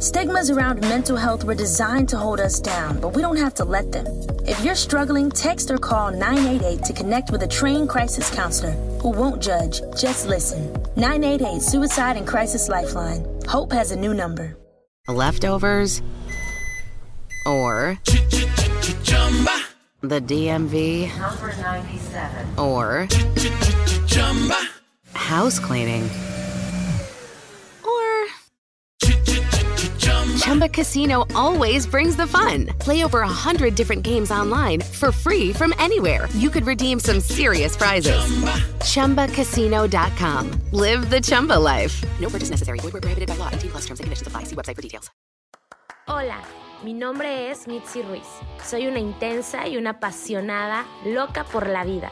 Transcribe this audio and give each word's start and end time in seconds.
Stigmas 0.00 0.48
around 0.48 0.80
mental 0.80 1.14
health 1.14 1.44
were 1.44 1.54
designed 1.54 2.08
to 2.08 2.16
hold 2.16 2.40
us 2.40 2.58
down, 2.58 2.98
but 3.02 3.14
we 3.14 3.20
don't 3.20 3.36
have 3.36 3.52
to 3.56 3.66
let 3.66 3.92
them. 3.92 4.06
If 4.46 4.64
you're 4.64 4.74
struggling, 4.74 5.30
text 5.30 5.70
or 5.70 5.76
call 5.76 6.10
988 6.10 6.82
to 6.84 6.92
connect 6.94 7.30
with 7.30 7.42
a 7.42 7.46
trained 7.46 7.90
crisis 7.90 8.34
counselor 8.34 8.70
who 9.02 9.10
won't 9.10 9.42
judge, 9.42 9.82
just 10.00 10.26
listen. 10.26 10.72
988 10.96 11.60
Suicide 11.60 12.16
and 12.16 12.26
Crisis 12.26 12.70
Lifeline. 12.70 13.26
Hope 13.46 13.72
has 13.72 13.92
a 13.92 13.96
new 13.96 14.14
number. 14.14 14.56
Leftovers 15.06 16.00
or 17.46 17.98
the 20.00 20.20
DMV 20.22 21.14
Number 21.18 21.54
97. 21.60 22.58
or 22.58 23.06
house 25.12 25.58
cleaning 25.58 26.08
Chumba 30.50 30.68
Casino 30.68 31.24
always 31.36 31.86
brings 31.86 32.16
the 32.16 32.26
fun. 32.26 32.66
Play 32.80 33.04
over 33.04 33.20
a 33.20 33.28
hundred 33.28 33.76
different 33.76 34.02
games 34.02 34.32
online 34.32 34.80
for 34.80 35.12
free 35.12 35.52
from 35.52 35.72
anywhere. 35.78 36.26
You 36.34 36.50
could 36.50 36.66
redeem 36.66 36.98
some 36.98 37.20
serious 37.20 37.76
prizes. 37.76 38.18
Chumba. 38.82 39.28
ChumbaCasino.com. 39.28 40.50
Live 40.72 41.08
the 41.08 41.20
Chumba 41.20 41.54
life. 41.54 42.02
No 42.18 42.28
purchase 42.28 42.50
necessary. 42.50 42.80
Void 42.80 42.94
where 42.94 43.00
prohibited 43.00 43.28
by 43.28 43.36
law. 43.36 43.48
18 43.52 43.70
plus 43.70 43.82
terms 43.82 44.00
and 44.00 44.06
conditions 44.06 44.26
apply. 44.26 44.42
See 44.42 44.56
website 44.56 44.74
for 44.74 44.82
details. 44.82 45.08
Hola, 46.08 46.42
mi 46.82 46.94
nombre 46.94 47.48
es 47.52 47.68
Mitzi 47.68 48.02
Ruiz. 48.02 48.26
Soy 48.64 48.88
una 48.88 48.98
intensa 48.98 49.68
y 49.68 49.76
una 49.76 49.90
apasionada 49.90 50.84
loca 51.04 51.44
por 51.44 51.68
la 51.68 51.84
vida. 51.84 52.10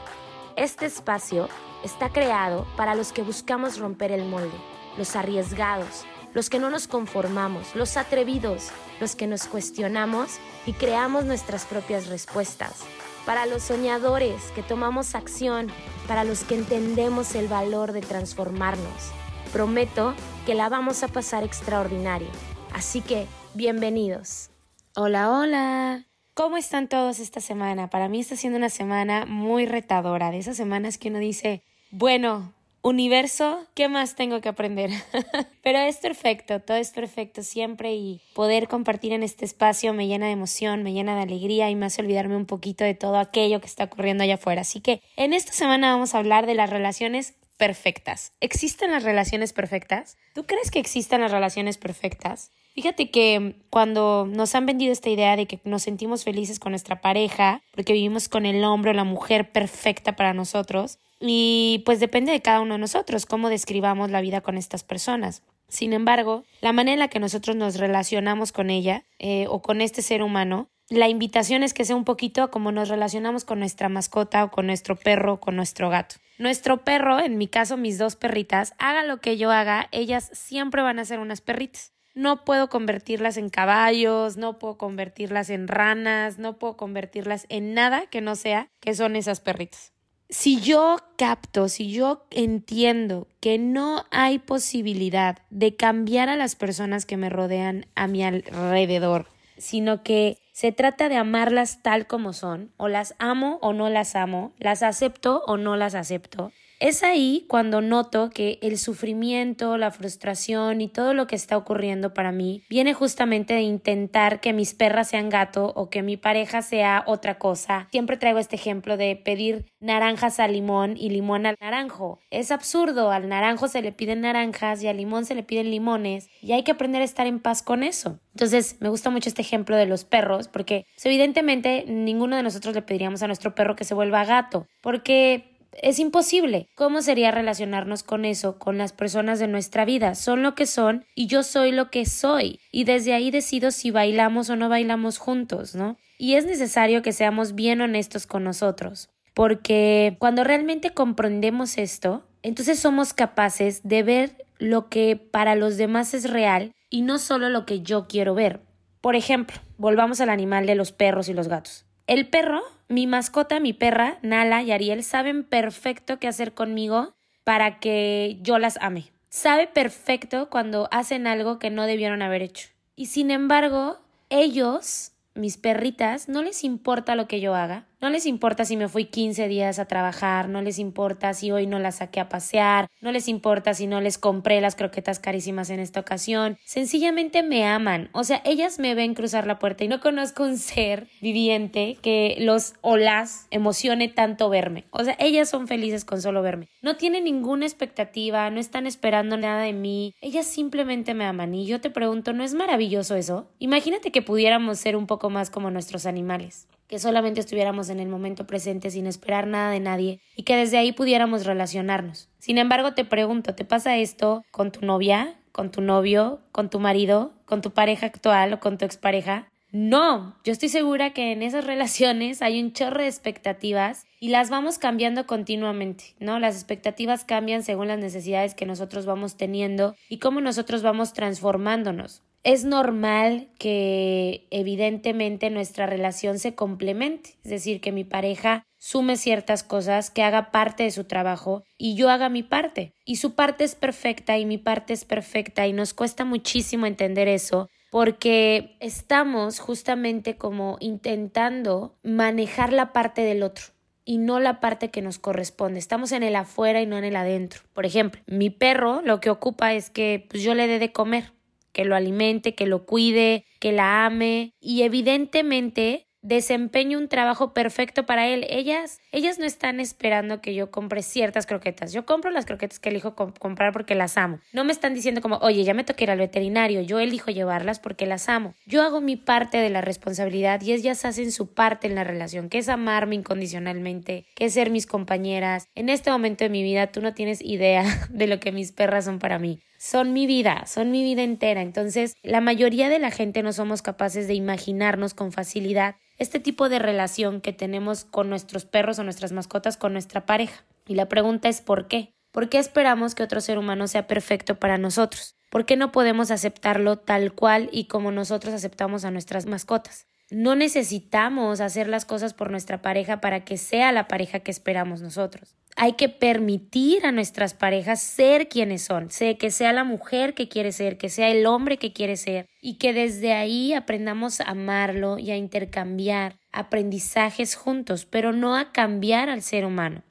Este 0.55 0.87
espacio 0.87 1.49
está 1.83 2.11
creado 2.11 2.69
para 2.77 2.95
los 2.95 3.13
que 3.13 3.23
buscamos 3.23 3.81
romper 3.81 4.13
el 4.13 4.25
molde, 4.27 4.57
los 4.97 5.17
arriesgados, 5.17 6.05
los 6.39 6.51
que 6.51 6.61
no 6.61 6.71
nos 6.71 6.87
conformamos, 6.87 7.75
los 7.75 7.97
atrevidos, 7.97 8.69
los 9.01 9.17
que 9.17 9.27
nos 9.27 9.49
cuestionamos 9.49 10.39
y 10.67 10.73
creamos 10.73 11.25
nuestras 11.25 11.65
propias 11.65 12.07
respuestas. 12.07 12.85
Para 13.27 13.45
los 13.45 13.65
soñadores 13.65 14.41
que 14.55 14.63
tomamos 14.63 15.17
acción, 15.17 15.67
para 16.07 16.23
los 16.23 16.45
que 16.45 16.55
entendemos 16.55 17.35
el 17.35 17.49
valor 17.49 17.91
de 17.91 18.03
transformarnos. 18.03 19.11
Prometo 19.53 20.15
que 20.47 20.55
la 20.55 20.69
vamos 20.69 21.03
a 21.03 21.09
pasar 21.09 21.43
extraordinario. 21.43 22.29
Así 22.73 23.01
que, 23.01 23.27
bienvenidos. 23.55 24.51
Hola, 24.95 25.33
hola. 25.33 26.07
¿Cómo 26.35 26.57
están 26.57 26.87
todos 26.87 27.19
esta 27.19 27.41
semana? 27.41 27.91
Para 27.91 28.09
mí 28.09 28.21
está 28.21 28.37
siendo 28.37 28.59
una 28.59 28.71
semana 28.71 29.27
muy 29.27 29.67
retadora, 29.67 30.31
de 30.31 30.39
esas 30.39 30.57
semanas 30.57 30.99
que 30.99 31.09
uno 31.09 31.19
dice, 31.19 31.65
bueno, 31.91 32.55
universo, 32.89 33.67
¿qué 33.75 33.89
más 33.89 34.17
tengo 34.17 34.41
que 34.41 34.49
aprender? 34.49 34.91
Pero 35.63 35.79
es 35.79 35.97
perfecto, 35.99 36.61
todo 36.61 36.77
es 36.77 36.91
perfecto 36.91 37.43
siempre 37.43 37.95
y 37.95 38.21
poder 38.35 38.69
compartir 38.69 39.13
en 39.13 39.23
este 39.23 39.45
espacio 39.45 39.93
me 39.93 40.07
llena 40.07 40.27
de 40.27 40.33
emoción, 40.33 40.83
me 40.83 40.93
llena 40.93 41.15
de 41.15 41.23
alegría 41.23 41.71
y 41.71 41.77
me 41.77 41.87
hace 41.87 42.03
olvidarme 42.03 42.37
un 42.37 42.47
poquito 42.47 42.85
de 42.85 42.95
todo 42.95 43.19
aquello 43.19 43.61
que 43.61 43.67
está 43.67 43.85
ocurriendo 43.85 44.25
allá 44.25 44.35
afuera. 44.35 44.63
Así 44.63 44.81
que 44.81 45.01
en 45.17 45.33
esta 45.33 45.53
semana 45.53 45.93
vamos 45.93 46.15
a 46.15 46.19
hablar 46.19 46.47
de 46.47 46.55
las 46.55 46.71
relaciones 46.71 47.35
perfectas. 47.59 48.33
¿Existen 48.41 48.93
las 48.93 49.03
relaciones 49.03 49.53
perfectas? 49.53 50.17
¿Tú 50.33 50.47
crees 50.47 50.71
que 50.71 50.79
existen 50.79 51.21
las 51.21 51.33
relaciones 51.33 51.77
perfectas? 51.77 52.51
Fíjate 52.75 53.11
que 53.11 53.57
cuando 53.71 54.27
nos 54.31 54.55
han 54.55 54.65
vendido 54.65 54.93
esta 54.93 55.11
idea 55.11 55.37
de 55.37 55.47
que 55.47 55.59
nos 55.65 55.83
sentimos 55.83 56.25
felices 56.25 56.61
con 56.61 56.73
nuestra 56.73 57.01
pareja, 57.01 57.61
porque 57.75 57.93
vivimos 57.93 58.29
con 58.29 58.47
el 58.47 58.65
hombre 58.65 58.93
o 58.93 58.95
la 58.95 59.05
mujer 59.05 59.51
perfecta 59.51 60.15
para 60.15 60.33
nosotros, 60.33 60.99
y 61.21 61.83
pues 61.85 61.99
depende 61.99 62.31
de 62.31 62.41
cada 62.41 62.61
uno 62.61 62.75
de 62.75 62.81
nosotros 62.81 63.27
cómo 63.27 63.49
describamos 63.49 64.11
la 64.11 64.21
vida 64.21 64.41
con 64.41 64.57
estas 64.57 64.85
personas. 64.85 65.43
Sin 65.69 65.93
embargo, 65.93 66.45
la 66.61 66.73
manera 66.73 66.95
en 66.95 67.01
la 67.01 67.09
que 67.09 67.19
nosotros 67.19 67.57
nos 67.57 67.77
relacionamos 67.77 68.53
con 68.53 68.71
ella 68.71 69.05
eh, 69.19 69.47
o 69.49 69.61
con 69.61 69.81
este 69.81 70.01
ser 70.01 70.23
humano, 70.23 70.69
la 70.91 71.09
invitación 71.09 71.63
es 71.63 71.75
que 71.75 71.85
sea 71.85 71.97
un 71.97 72.05
poquito 72.05 72.51
como 72.51 72.73
nos 72.73 72.89
relacionamos 72.89 73.45
con 73.45 73.59
nuestra 73.59 73.89
mascota 73.89 74.45
o 74.45 74.51
con 74.51 74.67
nuestro 74.67 74.97
perro 74.97 75.35
o 75.35 75.41
con 75.41 75.57
nuestro 75.57 75.91
gato. 75.91 76.17
Nuestro 76.39 76.85
perro, 76.85 77.21
en 77.21 77.37
mi 77.37 77.47
caso 77.47 77.77
mis 77.77 77.99
dos 77.99 78.17
perritas, 78.17 78.73
haga 78.79 79.05
lo 79.05 79.21
que 79.21 79.37
yo 79.37 79.51
haga, 79.51 79.89
ellas 79.93 80.31
siempre 80.33 80.83
van 80.83 80.99
a 80.99 81.05
ser 81.05 81.19
unas 81.19 81.41
perritas. 81.41 81.93
No 82.15 82.45
puedo 82.45 82.69
convertirlas 82.69 83.37
en 83.37 83.51
caballos, 83.51 84.37
no 84.37 84.59
puedo 84.59 84.79
convertirlas 84.79 85.51
en 85.51 85.69
ranas, 85.69 86.39
no 86.39 86.59
puedo 86.59 86.77
convertirlas 86.77 87.47
en 87.49 87.75
nada 87.75 88.07
que 88.07 88.21
no 88.21 88.35
sea 88.35 88.71
que 88.81 88.95
son 88.95 89.15
esas 89.15 89.41
perritas. 89.41 89.93
Si 90.31 90.61
yo 90.61 90.97
capto, 91.17 91.69
si 91.69 91.91
yo 91.91 92.27
entiendo 92.31 93.29
que 93.41 93.59
no 93.59 94.05
hay 94.11 94.39
posibilidad 94.39 95.39
de 95.51 95.77
cambiar 95.77 96.29
a 96.29 96.37
las 96.37 96.55
personas 96.55 97.07
que 97.07 97.17
me 97.17 97.31
rodean 97.31 97.87
a 97.95 98.09
mi 98.09 98.25
alrededor, 98.25 99.27
sino 99.57 100.03
que 100.03 100.39
se 100.59 100.73
trata 100.73 101.09
de 101.09 101.15
amarlas 101.15 101.83
tal 101.85 102.09
como 102.09 102.33
son, 102.33 102.73
o 102.79 102.89
las 102.89 103.15
amo 103.21 103.61
o 103.63 103.73
no 103.73 103.89
las 103.91 104.17
amo, 104.17 104.51
las 104.59 104.83
acepto 104.83 105.41
o 105.47 105.57
no 105.57 105.77
las 105.77 105.95
acepto, 105.95 106.51
es 106.81 107.03
ahí 107.03 107.45
cuando 107.49 107.81
noto 107.81 108.31
que 108.31 108.59
el 108.63 108.79
sufrimiento, 108.79 109.77
la 109.79 109.91
frustración 109.91 110.81
y 110.81 110.89
todo 110.89 111.13
lo 111.15 111.27
que 111.27 111.37
está 111.37 111.57
ocurriendo 111.57 112.15
para 112.15 112.33
mí 112.33 112.63
viene 112.69 112.95
justamente 112.95 113.55
de 113.55 113.63
intentar 113.63 114.41
que 114.41 114.53
mis 114.53 114.75
perras 114.75 115.09
sean 115.09 115.29
gato 115.29 115.73
o 115.75 115.91
que 115.91 116.03
mi 116.03 116.17
pareja 116.17 116.63
sea 116.63 117.03
otra 117.07 117.39
cosa. 117.39 117.89
Siempre 117.91 118.17
traigo 118.17 118.39
este 118.39 118.57
ejemplo 118.57 118.97
de 118.97 119.17
pedir 119.17 119.67
naranjas 119.81 120.39
al 120.41 120.53
limón 120.53 120.97
y 120.97 121.11
limón 121.11 121.47
al 121.47 121.57
naranjo. 121.61 122.21
Es 122.31 122.51
absurdo, 122.51 123.11
al 123.11 123.29
naranjo 123.29 123.69
se 123.69 123.83
le 123.83 123.93
piden 123.93 124.21
naranjas 124.21 124.83
y 124.83 124.89
al 124.89 124.97
limón 124.97 125.25
se 125.25 125.35
le 125.35 125.43
piden 125.43 125.71
limones 125.71 126.29
y 126.41 126.53
hay 126.53 126.63
que 126.63 126.73
aprender 126.73 127.03
a 127.03 127.07
estar 127.07 127.27
en 127.27 127.41
paz 127.41 127.63
con 127.63 127.83
eso. 127.83 128.21
Entonces, 128.35 128.77
me 128.81 128.89
gusta 128.89 129.11
mucho 129.11 129.29
este 129.29 129.43
ejemplo 129.43 129.77
de 129.77 129.87
los 129.87 130.05
perros 130.05 130.47
porque 130.47 130.87
evidentemente 131.03 131.85
ninguno 131.89 132.37
de 132.37 132.43
nosotros 132.43 132.75
le 132.75 132.83
pediríamos 132.83 133.23
a 133.23 133.27
nuestro 133.27 133.55
perro 133.55 133.75
que 133.75 133.85
se 133.85 133.95
vuelva 133.95 134.25
gato 134.25 134.67
porque 134.81 135.58
es 135.83 135.99
imposible. 135.99 136.69
¿Cómo 136.75 137.03
sería 137.03 137.31
relacionarnos 137.31 138.03
con 138.03 138.25
eso, 138.25 138.59
con 138.59 138.79
las 138.79 138.93
personas 138.93 139.39
de 139.39 139.49
nuestra 139.49 139.85
vida? 139.85 140.15
Son 140.15 140.43
lo 140.43 140.55
que 140.55 140.67
son 140.67 141.05
y 141.15 141.27
yo 141.27 141.43
soy 141.43 141.73
lo 141.73 141.91
que 141.91 142.07
soy. 142.07 142.61
Y 142.71 142.85
desde 142.85 143.15
ahí 143.15 143.31
decido 143.31 143.71
si 143.71 143.91
bailamos 143.91 144.51
o 144.51 144.57
no 144.57 144.69
bailamos 144.69 145.19
juntos, 145.19 145.75
¿no? 145.75 145.97
Y 146.19 146.35
es 146.35 146.47
necesario 146.47 147.03
que 147.03 147.13
seamos 147.13 147.55
bien 147.55 147.81
honestos 147.81 148.27
con 148.27 148.45
nosotros. 148.45 149.09
Porque 149.35 150.17
cuando 150.19 150.43
realmente 150.43 150.91
comprendemos 150.91 151.79
esto, 151.79 152.25
entonces 152.43 152.79
somos 152.79 153.15
capaces 153.15 153.83
de 153.85 154.03
ver 154.03 154.47
lo 154.59 154.89
que 154.89 155.17
para 155.17 155.55
los 155.55 155.77
demás 155.77 156.15
es 156.15 156.29
real 156.29 156.73
y 156.91 157.03
no 157.03 157.19
solo 157.19 157.49
lo 157.49 157.65
que 157.65 157.81
yo 157.83 158.09
quiero 158.09 158.35
ver. 158.35 158.61
Por 159.01 159.15
ejemplo, 159.15 159.57
volvamos 159.77 160.21
al 160.21 160.31
animal 160.31 160.67
de 160.67 160.75
los 160.75 160.93
perros 160.93 161.29
y 161.29 161.35
los 161.35 161.49
gatos. 161.49 161.88
El 162.09 162.27
perro, 162.27 162.63
mi 162.89 163.07
mascota, 163.07 163.61
mi 163.61 163.75
perra, 163.75 164.19
Nala 164.23 164.63
y 164.63 164.73
Ariel, 164.73 165.05
saben 165.05 165.45
perfecto 165.45 166.19
qué 166.19 166.27
hacer 166.27 166.55
conmigo 166.55 167.13
para 167.45 167.81
que 167.81 168.39
yo 168.41 168.59
las 168.59 168.79
ame. 168.81 169.13
Sabe 169.29 169.67
perfecto 169.67 170.49
cuando 170.49 170.89
hacen 170.91 171.27
algo 171.27 171.59
que 171.59 171.69
no 171.69 171.85
debieron 171.85 172.23
haber 172.23 172.41
hecho. 172.41 172.71
Y 172.97 173.07
sin 173.07 173.31
embargo, 173.31 173.99
ellos, 174.31 175.13
mis 175.35 175.59
perritas, 175.59 176.31
no 176.31 176.43
les 176.43 176.65
importa 176.65 177.15
lo 177.15 177.29
que 177.29 177.41
yo 177.41 177.55
haga. 177.55 177.85
No 178.01 178.11
les 178.11 178.27
importa 178.27 178.65
si 178.65 178.77
me 178.77 178.87
fui 178.87 179.07
15 179.07 179.49
días 179.49 179.81
a 179.81 179.87
trabajar, 179.87 180.49
no 180.49 180.63
les 180.63 180.79
importa 180.79 181.35
si 181.35 181.51
hoy 181.51 181.67
no 181.67 181.81
las 181.81 181.97
saqué 181.97 182.21
a 182.21 182.29
pasear, 182.29 182.87
no 183.01 183.11
les 183.11 183.27
importa 183.27 183.75
si 183.75 183.89
no 183.89 184.01
les 184.01 184.19
compré 184.19 184.61
las 184.61 184.77
croquetas 184.77 185.19
carísimas 185.19 185.69
en 185.71 185.81
esta 185.81 185.99
ocasión. 185.99 186.59
Sencillamente 186.65 187.43
me 187.43 187.67
aman. 187.67 188.09
O 188.13 188.23
sea, 188.23 188.41
ellas 188.45 188.79
me 188.79 188.95
ven 188.95 189.15
cruzar 189.15 189.49
la 189.49 189.59
puerta 189.59 189.83
y 189.83 189.89
no 189.89 189.99
conozco 189.99 190.45
un 190.45 190.59
ser 190.59 191.09
viviente 191.21 191.99
que 192.01 192.37
los 192.39 192.75
o 192.83 192.97
las 192.97 193.49
emocione 193.51 194.07
tanto 194.07 194.49
verme. 194.49 194.85
O 194.91 195.03
sea, 195.03 195.17
ellas 195.19 195.51
son 195.51 195.67
felices 195.67 196.05
con 196.05 196.23
solo 196.23 196.41
verme. 196.41 196.69
No 196.83 196.97
tienen 196.97 197.25
ninguna 197.25 197.67
expectativa, 197.67 198.49
no 198.51 198.61
están 198.61 198.87
esperando 198.87 199.37
nada 199.37 199.63
de 199.63 199.73
mí. 199.73 200.15
Ellas 200.21 200.47
simplemente 200.47 201.15
me 201.15 201.25
aman. 201.25 201.53
Y 201.53 201.67
yo 201.67 201.81
te 201.81 201.91
pregunto, 201.91 202.33
¿no 202.33 202.45
es 202.45 202.55
maravilloso 202.55 203.17
eso? 203.17 203.49
Imagínate 203.59 204.13
que 204.13 204.23
pudiéramos 204.23 204.79
ser 204.79 204.95
un 204.95 205.09
poco 205.09 205.31
más 205.31 205.51
como 205.51 205.73
nuestros 205.73 206.07
animales 206.07 206.69
que 206.89 206.99
solamente 206.99 207.41
estuviéramos 207.41 207.91
en 207.91 208.01
el 208.01 208.09
momento 208.09 208.47
presente 208.47 208.91
sin 208.91 209.07
esperar 209.07 209.47
nada 209.47 209.71
de 209.71 209.81
nadie 209.81 210.21
y 210.35 210.43
que 210.43 210.57
desde 210.57 210.79
ahí 210.79 210.93
pudiéramos 210.93 211.47
relacionarnos. 211.47 212.29
Sin 212.39 212.59
embargo, 212.59 212.95
te 212.95 213.05
pregunto, 213.05 213.55
¿te 213.55 213.65
pasa 213.65 213.97
esto 213.97 214.43
con 214.51 214.73
tu 214.73 214.85
novia, 214.85 215.39
con 215.53 215.71
tu 215.71 215.83
novio, 215.83 216.41
con 216.51 216.71
tu 216.71 216.81
marido, 216.81 217.35
con 217.45 217.61
tu 217.61 217.73
pareja 217.73 218.07
actual 218.07 218.55
o 218.55 218.61
con 218.61 218.79
tu 218.79 218.85
expareja? 218.85 219.49
No, 219.71 220.35
yo 220.45 220.53
estoy 220.53 220.71
segura 220.71 221.13
que 221.13 221.31
en 221.33 221.43
esas 221.43 221.65
relaciones 221.67 222.41
hay 222.41 222.63
un 222.63 222.73
chorro 222.73 223.03
de 223.03 223.09
expectativas 223.09 224.07
y 224.19 224.29
las 224.29 224.49
vamos 224.49 224.79
cambiando 224.79 225.27
continuamente, 225.27 226.17
¿no? 226.21 226.39
Las 226.39 226.55
expectativas 226.55 227.25
cambian 227.25 227.63
según 227.63 227.89
las 227.89 227.99
necesidades 227.99 228.55
que 228.55 228.67
nosotros 228.67 229.05
vamos 229.05 229.37
teniendo 229.37 229.95
y 230.09 230.19
cómo 230.19 230.41
nosotros 230.41 230.83
vamos 230.83 231.13
transformándonos. 231.13 232.23
Es 232.45 232.65
normal 232.65 233.49
que 233.59 234.47
evidentemente 234.51 235.51
nuestra 235.51 235.87
relación 235.87 236.39
se 236.39 236.55
complemente, 236.55 237.35
es 237.45 237.51
decir, 237.51 237.81
que 237.81 237.93
mi 237.93 238.05
pareja 238.05 238.65
sume 238.79 239.17
ciertas 239.17 239.65
cosas, 239.65 240.11
que 240.11 240.23
haga 240.23 240.51
parte 240.51 240.85
de 240.85 240.91
su 240.91 241.05
trabajo 241.05 241.65
y 241.77 241.97
yo 241.97 242.11
haga 242.11 242.29
mi 242.29 242.43
parte. 242.43 242.95
Y 243.05 243.17
su 243.17 243.35
parte 243.35 243.65
es 243.65 243.75
perfecta 243.75 244.39
y 244.39 244.47
mi 244.47 244.57
parte 244.57 244.93
es 244.93 245.05
perfecta 245.05 245.67
y 245.67 245.73
nos 245.73 245.95
cuesta 245.95 246.25
muchísimo 246.25 246.87
entender 246.87 247.29
eso 247.29 247.69
porque 247.91 248.77
estamos 248.81 249.59
justamente 249.61 250.37
como 250.37 250.77
intentando 250.81 251.97
manejar 252.03 252.73
la 252.73 252.93
parte 252.93 253.23
del 253.23 253.43
otro 253.43 253.67
y 254.05 254.19
no 254.19 254.41
la 254.41 254.61
parte 254.61 254.91
que 254.91 255.03
nos 255.03 255.19
corresponde. 255.19 255.79
Estamos 255.79 256.13
en 256.13 256.23
el 256.23 256.37
afuera 256.37 256.81
y 256.81 256.87
no 256.87 256.97
en 256.97 257.05
el 257.05 257.17
adentro. 257.17 257.63
Por 257.75 257.85
ejemplo, 257.85 258.23
mi 258.27 258.51
perro 258.51 259.03
lo 259.03 259.21
que 259.21 259.31
ocupa 259.31 259.75
es 259.75 259.91
que 259.91 260.27
pues, 260.31 260.43
yo 260.43 260.55
le 260.55 260.67
dé 260.67 260.79
de 260.79 260.93
comer, 260.93 261.33
que 261.79 261.85
lo 261.85 261.95
alimente, 261.95 262.57
que 262.57 262.67
lo 262.67 262.85
cuide, 262.87 263.45
que 263.61 263.71
la 263.71 264.05
ame 264.05 264.53
y 264.59 264.83
evidentemente 264.83 266.09
desempeño 266.23 266.99
un 266.99 267.07
trabajo 267.07 267.55
perfecto 267.55 268.05
para 268.05 268.27
él. 268.27 268.45
Ellas, 268.51 268.99
ellas 269.13 269.39
no 269.39 269.45
están 269.45 269.79
esperando 269.79 270.41
que 270.41 270.57
yo 270.57 270.73
compre 270.73 271.05
ciertas 271.05 271.47
croquetas. 271.47 271.93
Yo 271.93 272.05
compro 272.05 272.33
las 272.33 272.47
croquetas 272.47 272.81
que 272.81 272.89
elijo 272.89 273.15
comprar 273.15 273.73
porque 273.73 273.95
las 273.95 274.17
amo. 274.17 274.41
No 274.53 274.65
me 274.65 274.73
están 274.73 274.93
diciendo 274.93 275.21
como, 275.21 275.37
oye, 275.37 275.63
ya 275.63 275.73
me 275.73 275.85
toca 275.85 276.03
ir 276.03 276.11
al 276.11 276.19
veterinario. 276.19 276.83
Yo 276.83 276.99
elijo 276.99 277.31
llevarlas 277.31 277.79
porque 277.79 278.07
las 278.07 278.29
amo. 278.29 278.57
Yo 278.67 278.83
hago 278.83 279.01
mi 279.01 279.15
parte 279.15 279.59
de 279.59 279.71
la 279.71 279.81
responsabilidad 279.81 280.61
y 280.63 280.73
ellas 280.73 281.05
hacen 281.05 281.31
su 281.31 281.55
parte 281.55 281.87
en 281.87 281.95
la 281.95 282.03
relación, 282.03 282.49
que 282.49 282.59
es 282.59 282.69
amarme 282.69 283.15
incondicionalmente, 283.15 284.27
que 284.35 284.47
es 284.47 284.55
ser 284.55 284.71
mis 284.71 284.89
compañeras. 284.89 285.69
En 285.77 285.91
este 285.91 286.11
momento 286.11 286.43
de 286.43 286.51
mi 286.51 286.65
vida 286.65 286.89
tú 286.89 287.01
no 287.03 287.15
tienes 287.15 287.41
idea 287.41 287.85
de 288.11 288.27
lo 288.27 288.41
que 288.41 288.51
mis 288.51 288.73
perras 288.73 289.05
son 289.05 289.21
para 289.21 289.39
mí 289.39 289.61
son 289.79 290.13
mi 290.13 290.27
vida, 290.27 290.65
son 290.67 290.91
mi 290.91 291.03
vida 291.03 291.23
entera. 291.23 291.63
Entonces, 291.63 292.15
la 292.23 292.41
mayoría 292.41 292.89
de 292.89 292.99
la 292.99 293.11
gente 293.11 293.43
no 293.43 293.53
somos 293.53 293.81
capaces 293.81 294.29
de 294.29 294.35
imaginarnos 294.35 295.15
con 295.15 295.33
facilidad 295.33 295.97
este 296.19 296.41
tipo 296.41 296.69
de 296.69 296.81
relación 296.81 297.41
que 297.41 297.53
tenemos 297.53 298.05
con 298.05 298.29
nuestros 298.29 298.65
perros 298.65 298.99
o 298.99 299.05
nuestras 299.05 299.33
mascotas 299.33 299.77
con 299.77 299.93
nuestra 299.93 300.27
pareja. 300.27 300.65
Y 300.87 300.97
la 300.97 301.09
pregunta 301.09 301.49
es 301.49 301.61
¿por 301.61 301.87
qué? 301.87 302.13
¿Por 302.33 302.49
qué 302.49 302.59
esperamos 302.59 303.15
que 303.15 303.23
otro 303.23 303.41
ser 303.41 303.57
humano 303.57 303.87
sea 303.87 304.07
perfecto 304.07 304.59
para 304.59 304.79
nosotros? 304.79 305.37
¿Por 305.49 305.65
qué 305.65 305.77
no 305.77 305.93
podemos 305.93 306.31
aceptarlo 306.31 306.99
tal 306.99 307.33
cual 307.33 307.71
y 307.73 307.85
como 307.87 308.11
nosotros 308.11 308.53
aceptamos 308.53 309.05
a 309.05 309.11
nuestras 309.11 309.47
mascotas? 309.47 310.07
No 310.31 310.57
necesitamos 310.57 311.61
hacer 311.61 311.89
las 311.89 312.05
cosas 312.05 312.35
por 312.35 312.51
nuestra 312.51 312.83
pareja 312.83 313.21
para 313.21 313.45
que 313.45 313.57
sea 313.57 313.93
la 313.93 314.09
pareja 314.09 314.41
que 314.41 314.51
esperamos 314.51 315.01
nosotros. 315.01 315.58
Hay 315.81 315.93
que 315.93 316.09
permitir 316.09 317.07
a 317.07 317.13
nuestras 317.13 317.55
parejas 317.55 318.03
ser 318.03 318.49
quienes 318.49 318.83
son, 318.83 319.09
que 319.39 319.51
sea 319.51 319.73
la 319.73 319.85
mujer 319.85 320.35
que 320.35 320.49
quiere 320.49 320.73
ser, 320.73 320.99
que 320.99 321.09
sea 321.09 321.31
el 321.31 321.47
hombre 321.47 321.79
que 321.79 321.93
quiere 321.93 322.17
ser 322.17 322.49
y 322.61 322.75
que 322.75 322.93
desde 322.93 323.33
ahí 323.33 323.73
aprendamos 323.73 324.41
a 324.41 324.51
amarlo 324.51 325.19
y 325.19 325.31
a 325.31 325.37
intercambiar 325.37 326.37
aprendizajes 326.53 327.55
juntos, 327.55 328.05
pero 328.05 328.33
no 328.33 328.57
a 328.57 328.73
cambiar 328.73 329.31
al 329.31 329.43
ser 329.43 329.65
humano. 329.65 330.03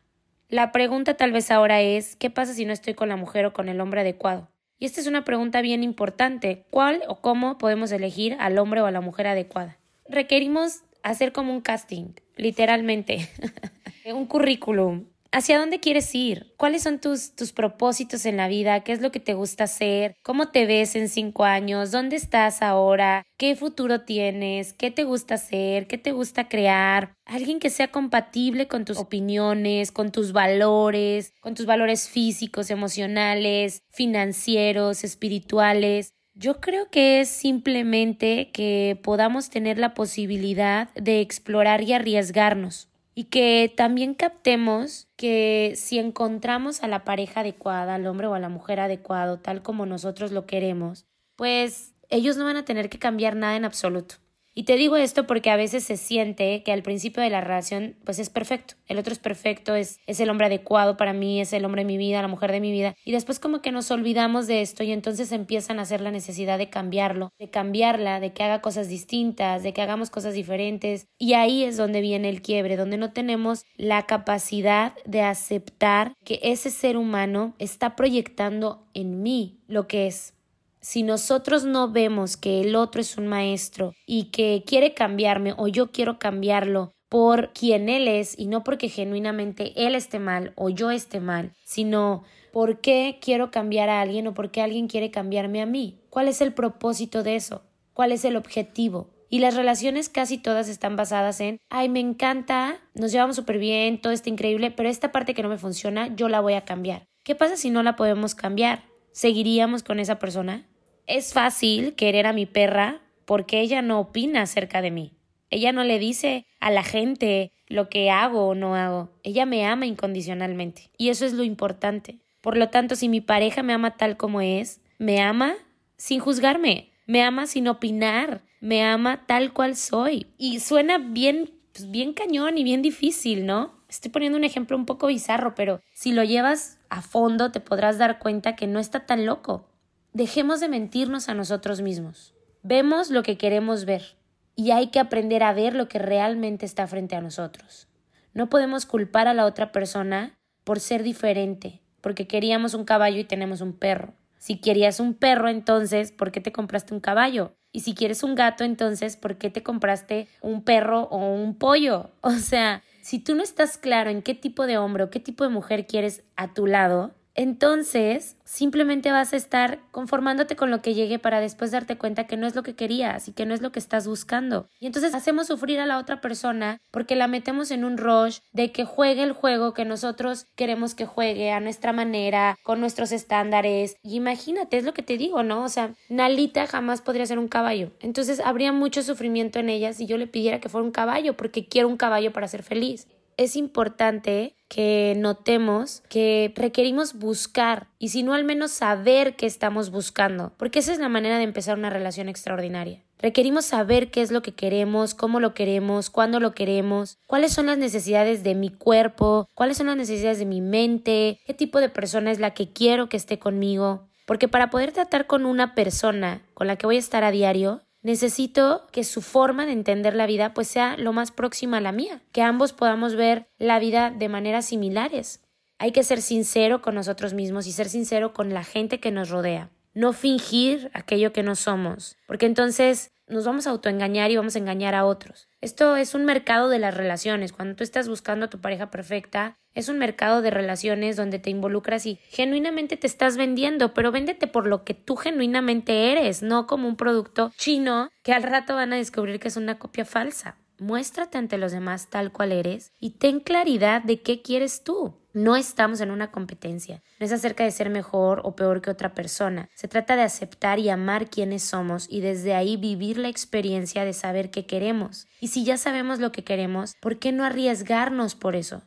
La 0.49 0.71
pregunta 0.71 1.15
tal 1.15 1.33
vez 1.33 1.51
ahora 1.51 1.81
es 1.81 2.15
¿qué 2.15 2.29
pasa 2.29 2.53
si 2.53 2.65
no 2.65 2.73
estoy 2.73 2.93
con 2.93 3.09
la 3.09 3.17
mujer 3.17 3.45
o 3.45 3.53
con 3.53 3.69
el 3.69 3.81
hombre 3.81 4.01
adecuado? 4.01 4.49
Y 4.79 4.85
esta 4.85 5.01
es 5.01 5.07
una 5.07 5.25
pregunta 5.25 5.61
bien 5.61 5.83
importante. 5.83 6.65
¿Cuál 6.69 7.03
o 7.07 7.21
cómo 7.21 7.57
podemos 7.57 7.91
elegir 7.91 8.37
al 8.39 8.57
hombre 8.57 8.81
o 8.81 8.85
a 8.85 8.91
la 8.91 9.01
mujer 9.01 9.27
adecuada? 9.27 9.77
requerimos 10.09 10.83
hacer 11.03 11.31
como 11.31 11.53
un 11.53 11.61
casting, 11.61 12.13
literalmente, 12.35 13.29
un 14.13 14.25
currículum. 14.25 15.05
¿Hacia 15.31 15.59
dónde 15.59 15.79
quieres 15.79 16.13
ir? 16.15 16.53
¿Cuáles 16.57 16.83
son 16.83 16.99
tus, 16.99 17.35
tus 17.35 17.51
propósitos 17.51 18.25
en 18.25 18.37
la 18.37 18.47
vida? 18.47 18.81
¿Qué 18.81 18.93
es 18.93 19.01
lo 19.01 19.11
que 19.11 19.19
te 19.19 19.33
gusta 19.33 19.65
hacer? 19.65 20.15
¿Cómo 20.23 20.49
te 20.49 20.65
ves 20.65 20.95
en 20.95 21.09
cinco 21.09 21.43
años? 21.43 21.91
¿Dónde 21.91 22.15
estás 22.15 22.61
ahora? 22.61 23.23
¿Qué 23.37 23.55
futuro 23.55 24.01
tienes? 24.01 24.73
¿Qué 24.73 24.89
te 24.89 25.03
gusta 25.03 25.35
hacer? 25.35 25.87
¿Qué 25.87 25.97
te 25.97 26.11
gusta 26.11 26.47
crear? 26.47 27.13
Alguien 27.25 27.59
que 27.59 27.69
sea 27.69 27.89
compatible 27.89 28.67
con 28.67 28.85
tus 28.85 28.97
opiniones, 28.97 29.91
con 29.91 30.11
tus 30.11 30.31
valores, 30.31 31.33
con 31.41 31.55
tus 31.55 31.65
valores 31.65 32.09
físicos, 32.09 32.69
emocionales, 32.69 33.81
financieros, 33.91 35.03
espirituales. 35.03 36.13
Yo 36.35 36.61
creo 36.61 36.89
que 36.89 37.19
es 37.19 37.29
simplemente 37.29 38.51
que 38.51 38.99
podamos 39.03 39.49
tener 39.49 39.77
la 39.77 39.93
posibilidad 39.93 40.93
de 40.93 41.19
explorar 41.19 41.81
y 41.81 41.93
arriesgarnos 41.93 42.89
y 43.17 43.23
que 43.23 43.73
también 43.75 44.13
captemos 44.13 45.07
que 45.15 45.73
si 45.75 45.97
encontramos 45.97 46.83
a 46.83 46.87
la 46.87 47.03
pareja 47.03 47.39
adecuada, 47.39 47.95
al 47.95 48.05
hombre 48.05 48.27
o 48.27 48.35
a 48.35 48.39
la 48.39 48.47
mujer 48.47 48.79
adecuado, 48.79 49.39
tal 49.39 49.63
como 49.63 49.87
nosotros 49.87 50.31
lo 50.31 50.45
queremos, 50.45 51.07
pues 51.35 51.95
ellos 52.09 52.37
no 52.37 52.43
van 52.43 52.57
a 52.57 52.65
tener 52.65 52.91
que 52.91 52.99
cambiar 52.99 53.35
nada 53.35 53.55
en 53.55 53.65
absoluto. 53.65 54.17
Y 54.57 54.63
te 54.63 54.75
digo 54.75 54.95
esto 54.95 55.27
porque 55.27 55.51
a 55.51 55.55
veces 55.55 55.83
se 55.83 55.97
siente 55.97 56.63
que 56.63 56.71
al 56.71 56.81
principio 56.81 57.21
de 57.21 57.29
la 57.29 57.41
relación 57.41 57.95
pues 58.03 58.17
es 58.17 58.31
perfecto, 58.31 58.73
el 58.87 58.97
otro 58.97 59.13
es 59.13 59.19
perfecto, 59.19 59.75
es, 59.75 59.99
es 60.07 60.19
el 60.19 60.31
hombre 60.31 60.47
adecuado 60.47 60.97
para 60.97 61.13
mí, 61.13 61.39
es 61.39 61.53
el 61.53 61.63
hombre 61.63 61.81
de 61.81 61.85
mi 61.85 61.97
vida, 61.97 62.23
la 62.23 62.27
mujer 62.27 62.51
de 62.51 62.59
mi 62.59 62.71
vida. 62.71 62.95
Y 63.05 63.11
después 63.11 63.37
como 63.37 63.61
que 63.61 63.71
nos 63.71 63.91
olvidamos 63.91 64.47
de 64.47 64.63
esto 64.63 64.83
y 64.83 64.91
entonces 64.91 65.31
empiezan 65.31 65.77
a 65.77 65.83
hacer 65.83 66.01
la 66.01 66.09
necesidad 66.09 66.57
de 66.57 66.71
cambiarlo, 66.71 67.29
de 67.37 67.51
cambiarla, 67.51 68.19
de 68.19 68.33
que 68.33 68.41
haga 68.41 68.61
cosas 68.61 68.89
distintas, 68.89 69.61
de 69.61 69.73
que 69.73 69.83
hagamos 69.83 70.09
cosas 70.09 70.33
diferentes. 70.33 71.05
Y 71.19 71.33
ahí 71.33 71.63
es 71.63 71.77
donde 71.77 72.01
viene 72.01 72.27
el 72.27 72.41
quiebre, 72.41 72.77
donde 72.77 72.97
no 72.97 73.13
tenemos 73.13 73.63
la 73.75 74.07
capacidad 74.07 74.95
de 75.05 75.21
aceptar 75.21 76.13
que 76.23 76.39
ese 76.41 76.71
ser 76.71 76.97
humano 76.97 77.53
está 77.59 77.95
proyectando 77.95 78.87
en 78.95 79.21
mí 79.21 79.59
lo 79.67 79.87
que 79.87 80.07
es 80.07 80.33
si 80.87 81.03
nosotros 81.03 81.65
no 81.65 81.91
vemos 81.91 82.37
que 82.37 82.61
el 82.61 82.73
otro 82.73 83.01
es 83.01 83.17
un 83.17 83.27
maestro 83.27 83.93
y 84.05 84.31
que 84.31 84.63
quiere 84.65 84.93
cambiarme 84.93 85.53
o 85.57 85.67
yo 85.67 85.91
quiero 85.91 86.17
cambiarlo 86.17 86.93
por 87.09 87.51
quien 87.51 87.89
él 87.89 88.07
es 88.07 88.39
y 88.39 88.47
no 88.47 88.63
porque 88.63 88.87
genuinamente 88.87 89.73
él 89.75 89.95
esté 89.95 90.19
mal 90.19 90.53
o 90.55 90.69
yo 90.69 90.89
esté 90.89 91.19
mal, 91.19 91.51
sino 91.65 92.23
por 92.53 92.79
qué 92.79 93.19
quiero 93.21 93.51
cambiar 93.51 93.89
a 93.89 93.99
alguien 93.99 94.27
o 94.27 94.33
por 94.33 94.49
qué 94.49 94.61
alguien 94.61 94.87
quiere 94.87 95.11
cambiarme 95.11 95.61
a 95.61 95.65
mí. 95.65 95.99
¿Cuál 96.09 96.29
es 96.29 96.39
el 96.39 96.53
propósito 96.53 97.21
de 97.21 97.35
eso? 97.35 97.65
¿Cuál 97.91 98.13
es 98.13 98.23
el 98.23 98.37
objetivo? 98.37 99.09
Y 99.29 99.39
las 99.39 99.55
relaciones 99.55 100.07
casi 100.07 100.37
todas 100.37 100.69
están 100.69 100.95
basadas 100.95 101.41
en, 101.41 101.57
ay, 101.69 101.89
me 101.89 101.99
encanta, 101.99 102.79
nos 102.93 103.11
llevamos 103.11 103.35
súper 103.35 103.57
bien, 103.57 103.99
todo 103.99 104.13
está 104.13 104.29
increíble, 104.29 104.71
pero 104.71 104.87
esta 104.87 105.11
parte 105.11 105.33
que 105.33 105.43
no 105.43 105.49
me 105.49 105.57
funciona, 105.57 106.15
yo 106.15 106.29
la 106.29 106.39
voy 106.39 106.53
a 106.53 106.63
cambiar. 106.63 107.03
¿Qué 107.25 107.35
pasa 107.35 107.57
si 107.57 107.71
no 107.71 107.83
la 107.83 107.97
podemos 107.97 108.35
cambiar? 108.35 108.85
¿Seguiríamos 109.11 109.83
con 109.83 109.99
esa 109.99 110.17
persona? 110.17 110.66
Es 111.07 111.31
fácil 111.31 111.95
querer 111.95 112.27
a 112.27 112.33
mi 112.33 112.45
perra 112.45 112.99
porque 113.23 113.61
ella 113.61 113.81
no 113.81 114.01
opina 114.01 114.41
acerca 114.41 114.81
de 114.81 114.91
mí. 114.91 115.13
Ella 115.49 115.71
no 115.71 115.85
le 115.85 115.99
dice 115.99 116.45
a 116.59 116.69
la 116.69 116.83
gente 116.83 117.53
lo 117.67 117.87
que 117.87 118.11
hago 118.11 118.49
o 118.49 118.55
no 118.55 118.75
hago. 118.75 119.09
Ella 119.23 119.45
me 119.45 119.65
ama 119.65 119.85
incondicionalmente. 119.85 120.91
Y 120.97 121.07
eso 121.07 121.25
es 121.25 121.31
lo 121.31 121.43
importante. 121.43 122.17
Por 122.41 122.57
lo 122.57 122.67
tanto, 122.69 122.97
si 122.97 123.07
mi 123.07 123.21
pareja 123.21 123.63
me 123.63 123.71
ama 123.71 123.95
tal 123.95 124.17
como 124.17 124.41
es, 124.41 124.81
me 124.97 125.21
ama 125.21 125.55
sin 125.95 126.19
juzgarme, 126.19 126.91
me 127.05 127.23
ama 127.23 127.47
sin 127.47 127.69
opinar, 127.69 128.41
me 128.59 128.83
ama 128.83 129.25
tal 129.27 129.53
cual 129.53 129.77
soy. 129.77 130.27
Y 130.37 130.59
suena 130.59 130.97
bien, 130.97 131.51
pues, 131.71 131.89
bien 131.89 132.11
cañón 132.11 132.57
y 132.57 132.65
bien 132.65 132.81
difícil, 132.81 133.45
¿no? 133.45 133.71
Estoy 133.87 134.11
poniendo 134.11 134.37
un 134.37 134.43
ejemplo 134.43 134.75
un 134.75 134.85
poco 134.85 135.07
bizarro, 135.07 135.55
pero 135.55 135.79
si 135.93 136.11
lo 136.11 136.25
llevas 136.25 136.79
a 136.89 137.01
fondo 137.01 137.51
te 137.51 137.61
podrás 137.61 137.97
dar 137.97 138.19
cuenta 138.19 138.57
que 138.57 138.67
no 138.67 138.79
está 138.79 139.05
tan 139.05 139.25
loco. 139.25 139.69
Dejemos 140.17 140.59
de 140.59 140.67
mentirnos 140.67 141.29
a 141.29 141.35
nosotros 141.35 141.81
mismos. 141.81 142.33
Vemos 142.63 143.11
lo 143.11 143.21
que 143.21 143.37
queremos 143.37 143.85
ver 143.85 144.15
y 144.55 144.71
hay 144.71 144.87
que 144.87 144.99
aprender 144.99 145.43
a 145.43 145.53
ver 145.53 145.75
lo 145.75 145.87
que 145.87 145.99
realmente 145.99 146.65
está 146.65 146.87
frente 146.87 147.15
a 147.15 147.21
nosotros. 147.21 147.87
No 148.33 148.49
podemos 148.49 148.87
culpar 148.87 149.27
a 149.27 149.35
la 149.35 149.45
otra 149.45 149.71
persona 149.71 150.35
por 150.63 150.79
ser 150.79 151.03
diferente, 151.03 151.81
porque 152.01 152.25
queríamos 152.25 152.73
un 152.73 152.83
caballo 152.83 153.19
y 153.19 153.25
tenemos 153.25 153.61
un 153.61 153.73
perro. 153.73 154.15
Si 154.39 154.57
querías 154.57 154.99
un 154.99 155.13
perro, 155.13 155.49
entonces, 155.49 156.11
¿por 156.11 156.31
qué 156.31 156.41
te 156.41 156.51
compraste 156.51 156.95
un 156.95 156.99
caballo? 156.99 157.53
Y 157.71 157.81
si 157.81 157.93
quieres 157.93 158.23
un 158.23 158.33
gato, 158.33 158.63
entonces, 158.63 159.17
¿por 159.17 159.37
qué 159.37 159.51
te 159.51 159.61
compraste 159.61 160.27
un 160.41 160.63
perro 160.63 161.03
o 161.11 161.31
un 161.31 161.53
pollo? 161.53 162.09
O 162.21 162.31
sea, 162.31 162.81
si 163.03 163.19
tú 163.19 163.35
no 163.35 163.43
estás 163.43 163.77
claro 163.77 164.09
en 164.09 164.23
qué 164.23 164.33
tipo 164.33 164.65
de 164.65 164.79
hombre 164.79 165.03
o 165.03 165.11
qué 165.11 165.19
tipo 165.19 165.43
de 165.43 165.51
mujer 165.51 165.85
quieres 165.85 166.23
a 166.35 166.55
tu 166.55 166.65
lado, 166.65 167.13
entonces 167.37 168.35
simplemente 168.45 169.11
vas 169.11 169.31
a 169.31 169.35
estar 169.35 169.79
conformándote 169.91 170.55
con 170.55 170.71
lo 170.71 170.81
que 170.81 170.95
llegue 170.95 171.19
para 171.19 171.39
después 171.39 171.69
darte 171.69 171.95
cuenta 171.95 172.25
que 172.25 172.35
no 172.35 172.47
es 172.47 172.55
lo 172.55 172.63
que 172.63 172.75
querías 172.75 173.27
y 173.27 173.31
que 173.31 173.45
no 173.45 173.53
es 173.53 173.61
lo 173.61 173.71
que 173.71 173.77
estás 173.77 174.07
buscando. 174.07 174.67
Y 174.79 174.87
entonces 174.87 175.13
hacemos 175.13 175.45
sufrir 175.45 175.79
a 175.79 175.85
la 175.85 175.99
otra 175.99 176.19
persona 176.19 176.79
porque 176.89 177.15
la 177.15 177.27
metemos 177.27 177.69
en 177.69 177.85
un 177.85 177.97
rush 177.97 178.39
de 178.53 178.71
que 178.71 178.85
juegue 178.85 179.21
el 179.21 179.33
juego 179.33 179.75
que 179.75 179.85
nosotros 179.85 180.47
queremos 180.55 180.95
que 180.95 181.05
juegue 181.05 181.51
a 181.51 181.59
nuestra 181.59 181.93
manera, 181.93 182.57
con 182.63 182.79
nuestros 182.79 183.11
estándares. 183.11 183.97
Y 184.01 184.15
imagínate, 184.15 184.77
es 184.77 184.83
lo 184.83 184.95
que 184.95 185.03
te 185.03 185.17
digo, 185.17 185.43
¿no? 185.43 185.63
O 185.63 185.69
sea, 185.69 185.93
Nalita 186.09 186.65
jamás 186.65 187.01
podría 187.01 187.27
ser 187.27 187.37
un 187.37 187.47
caballo. 187.47 187.91
Entonces 187.99 188.39
habría 188.39 188.73
mucho 188.73 189.03
sufrimiento 189.03 189.59
en 189.59 189.69
ella 189.69 189.93
si 189.93 190.07
yo 190.07 190.17
le 190.17 190.25
pidiera 190.25 190.59
que 190.59 190.69
fuera 190.69 190.85
un 190.85 190.91
caballo 190.91 191.37
porque 191.37 191.67
quiero 191.67 191.87
un 191.87 191.97
caballo 191.97 192.33
para 192.33 192.47
ser 192.47 192.63
feliz 192.63 193.07
es 193.37 193.55
importante 193.55 194.55
que 194.67 195.13
notemos 195.17 196.03
que 196.09 196.51
requerimos 196.55 197.13
buscar 197.13 197.87
y 197.99 198.09
si 198.09 198.23
no 198.23 198.33
al 198.33 198.43
menos 198.43 198.71
saber 198.71 199.35
qué 199.35 199.45
estamos 199.45 199.91
buscando, 199.91 200.53
porque 200.57 200.79
esa 200.79 200.91
es 200.91 200.99
la 200.99 201.09
manera 201.09 201.37
de 201.37 201.43
empezar 201.43 201.77
una 201.77 201.89
relación 201.89 202.27
extraordinaria. 202.27 203.03
Requerimos 203.19 203.65
saber 203.65 204.11
qué 204.11 204.21
es 204.21 204.31
lo 204.31 204.41
que 204.41 204.53
queremos, 204.53 205.15
cómo 205.15 205.39
lo 205.39 205.53
queremos, 205.53 206.09
cuándo 206.09 206.39
lo 206.39 206.53
queremos, 206.53 207.17
cuáles 207.25 207.51
son 207.53 207.65
las 207.67 207.77
necesidades 207.77 208.43
de 208.43 208.53
mi 208.53 208.69
cuerpo, 208.69 209.47
cuáles 209.55 209.77
son 209.77 209.87
las 209.87 209.97
necesidades 209.97 210.37
de 210.37 210.45
mi 210.45 210.61
mente, 210.61 211.39
qué 211.45 211.53
tipo 211.53 211.79
de 211.79 211.89
persona 211.89 212.31
es 212.31 212.39
la 212.39 212.53
que 212.53 212.71
quiero 212.73 213.09
que 213.09 213.17
esté 213.17 213.39
conmigo. 213.39 214.07
Porque 214.27 214.47
para 214.47 214.69
poder 214.69 214.91
tratar 214.91 215.25
con 215.25 215.45
una 215.45 215.73
persona 215.73 216.41
con 216.53 216.67
la 216.67 216.75
que 216.75 216.85
voy 216.85 216.97
a 216.97 216.99
estar 216.99 217.23
a 217.23 217.31
diario, 217.31 217.81
necesito 218.07 218.87
que 218.93 219.03
su 219.03 219.21
forma 219.21 219.65
de 219.65 219.73
entender 219.73 220.15
la 220.15 220.27
vida 220.27 220.53
pues 220.53 220.69
sea 220.69 220.95
lo 220.95 221.11
más 221.11 221.31
próxima 221.31 221.77
a 221.77 221.81
la 221.81 221.91
mía, 221.91 222.21
que 222.31 222.41
ambos 222.41 222.71
podamos 222.71 223.15
ver 223.15 223.49
la 223.57 223.79
vida 223.79 224.11
de 224.11 224.29
maneras 224.29 224.65
similares. 224.65 225.43
Hay 225.77 225.91
que 225.91 226.03
ser 226.03 226.21
sincero 226.21 226.81
con 226.81 226.95
nosotros 226.95 227.33
mismos 227.33 227.67
y 227.67 227.73
ser 227.73 227.89
sincero 227.89 228.31
con 228.31 228.53
la 228.53 228.63
gente 228.63 229.01
que 229.01 229.11
nos 229.11 229.29
rodea. 229.29 229.71
No 229.93 230.13
fingir 230.13 230.89
aquello 230.93 231.33
que 231.33 231.43
no 231.43 231.55
somos, 231.55 232.15
porque 232.27 232.45
entonces 232.45 233.11
nos 233.27 233.45
vamos 233.45 233.67
a 233.67 233.71
autoengañar 233.71 234.31
y 234.31 234.37
vamos 234.37 234.55
a 234.55 234.59
engañar 234.59 234.95
a 234.95 235.05
otros. 235.05 235.49
Esto 235.61 235.95
es 235.95 236.15
un 236.15 236.25
mercado 236.25 236.69
de 236.69 236.79
las 236.79 236.95
relaciones. 236.95 237.51
Cuando 237.51 237.75
tú 237.75 237.83
estás 237.83 238.07
buscando 238.07 238.45
a 238.45 238.49
tu 238.49 238.59
pareja 238.59 238.89
perfecta, 238.89 239.57
es 239.73 239.89
un 239.89 239.99
mercado 239.99 240.41
de 240.41 240.49
relaciones 240.49 241.17
donde 241.17 241.37
te 241.37 241.49
involucras 241.49 242.05
y 242.05 242.15
genuinamente 242.29 242.97
te 242.97 243.05
estás 243.05 243.37
vendiendo, 243.37 243.93
pero 243.93 244.11
véndete 244.11 244.47
por 244.47 244.65
lo 244.65 244.83
que 244.83 244.93
tú 244.93 245.15
genuinamente 245.15 246.11
eres, 246.11 246.41
no 246.41 246.65
como 246.65 246.87
un 246.87 246.95
producto 246.95 247.51
chino 247.57 248.09
que 248.23 248.33
al 248.33 248.43
rato 248.43 248.75
van 248.75 248.93
a 248.93 248.97
descubrir 248.97 249.39
que 249.39 249.49
es 249.49 249.57
una 249.57 249.77
copia 249.77 250.05
falsa. 250.05 250.57
Muéstrate 250.79 251.37
ante 251.37 251.57
los 251.57 251.71
demás 251.71 252.09
tal 252.09 252.31
cual 252.31 252.51
eres 252.51 252.93
y 252.99 253.11
ten 253.17 253.39
claridad 253.39 254.01
de 254.03 254.21
qué 254.21 254.41
quieres 254.41 254.83
tú. 254.83 255.15
No 255.37 255.55
estamos 255.55 256.01
en 256.01 256.09
una 256.09 256.31
competencia. 256.31 257.03
No 257.19 257.25
es 257.27 257.31
acerca 257.31 257.63
de 257.63 257.69
ser 257.69 257.91
mejor 257.91 258.41
o 258.43 258.55
peor 258.55 258.81
que 258.81 258.89
otra 258.89 259.13
persona. 259.13 259.69
Se 259.75 259.87
trata 259.87 260.15
de 260.15 260.23
aceptar 260.23 260.79
y 260.79 260.89
amar 260.89 261.29
quienes 261.29 261.61
somos 261.61 262.07
y 262.09 262.21
desde 262.21 262.55
ahí 262.55 262.75
vivir 262.75 263.19
la 263.19 263.27
experiencia 263.27 264.03
de 264.03 264.13
saber 264.13 264.49
qué 264.49 264.65
queremos. 264.65 265.27
Y 265.39 265.49
si 265.49 265.63
ya 265.63 265.77
sabemos 265.77 266.17
lo 266.17 266.31
que 266.31 266.43
queremos, 266.43 266.95
¿por 266.99 267.19
qué 267.19 267.31
no 267.31 267.45
arriesgarnos 267.45 268.33
por 268.33 268.55
eso? 268.55 268.81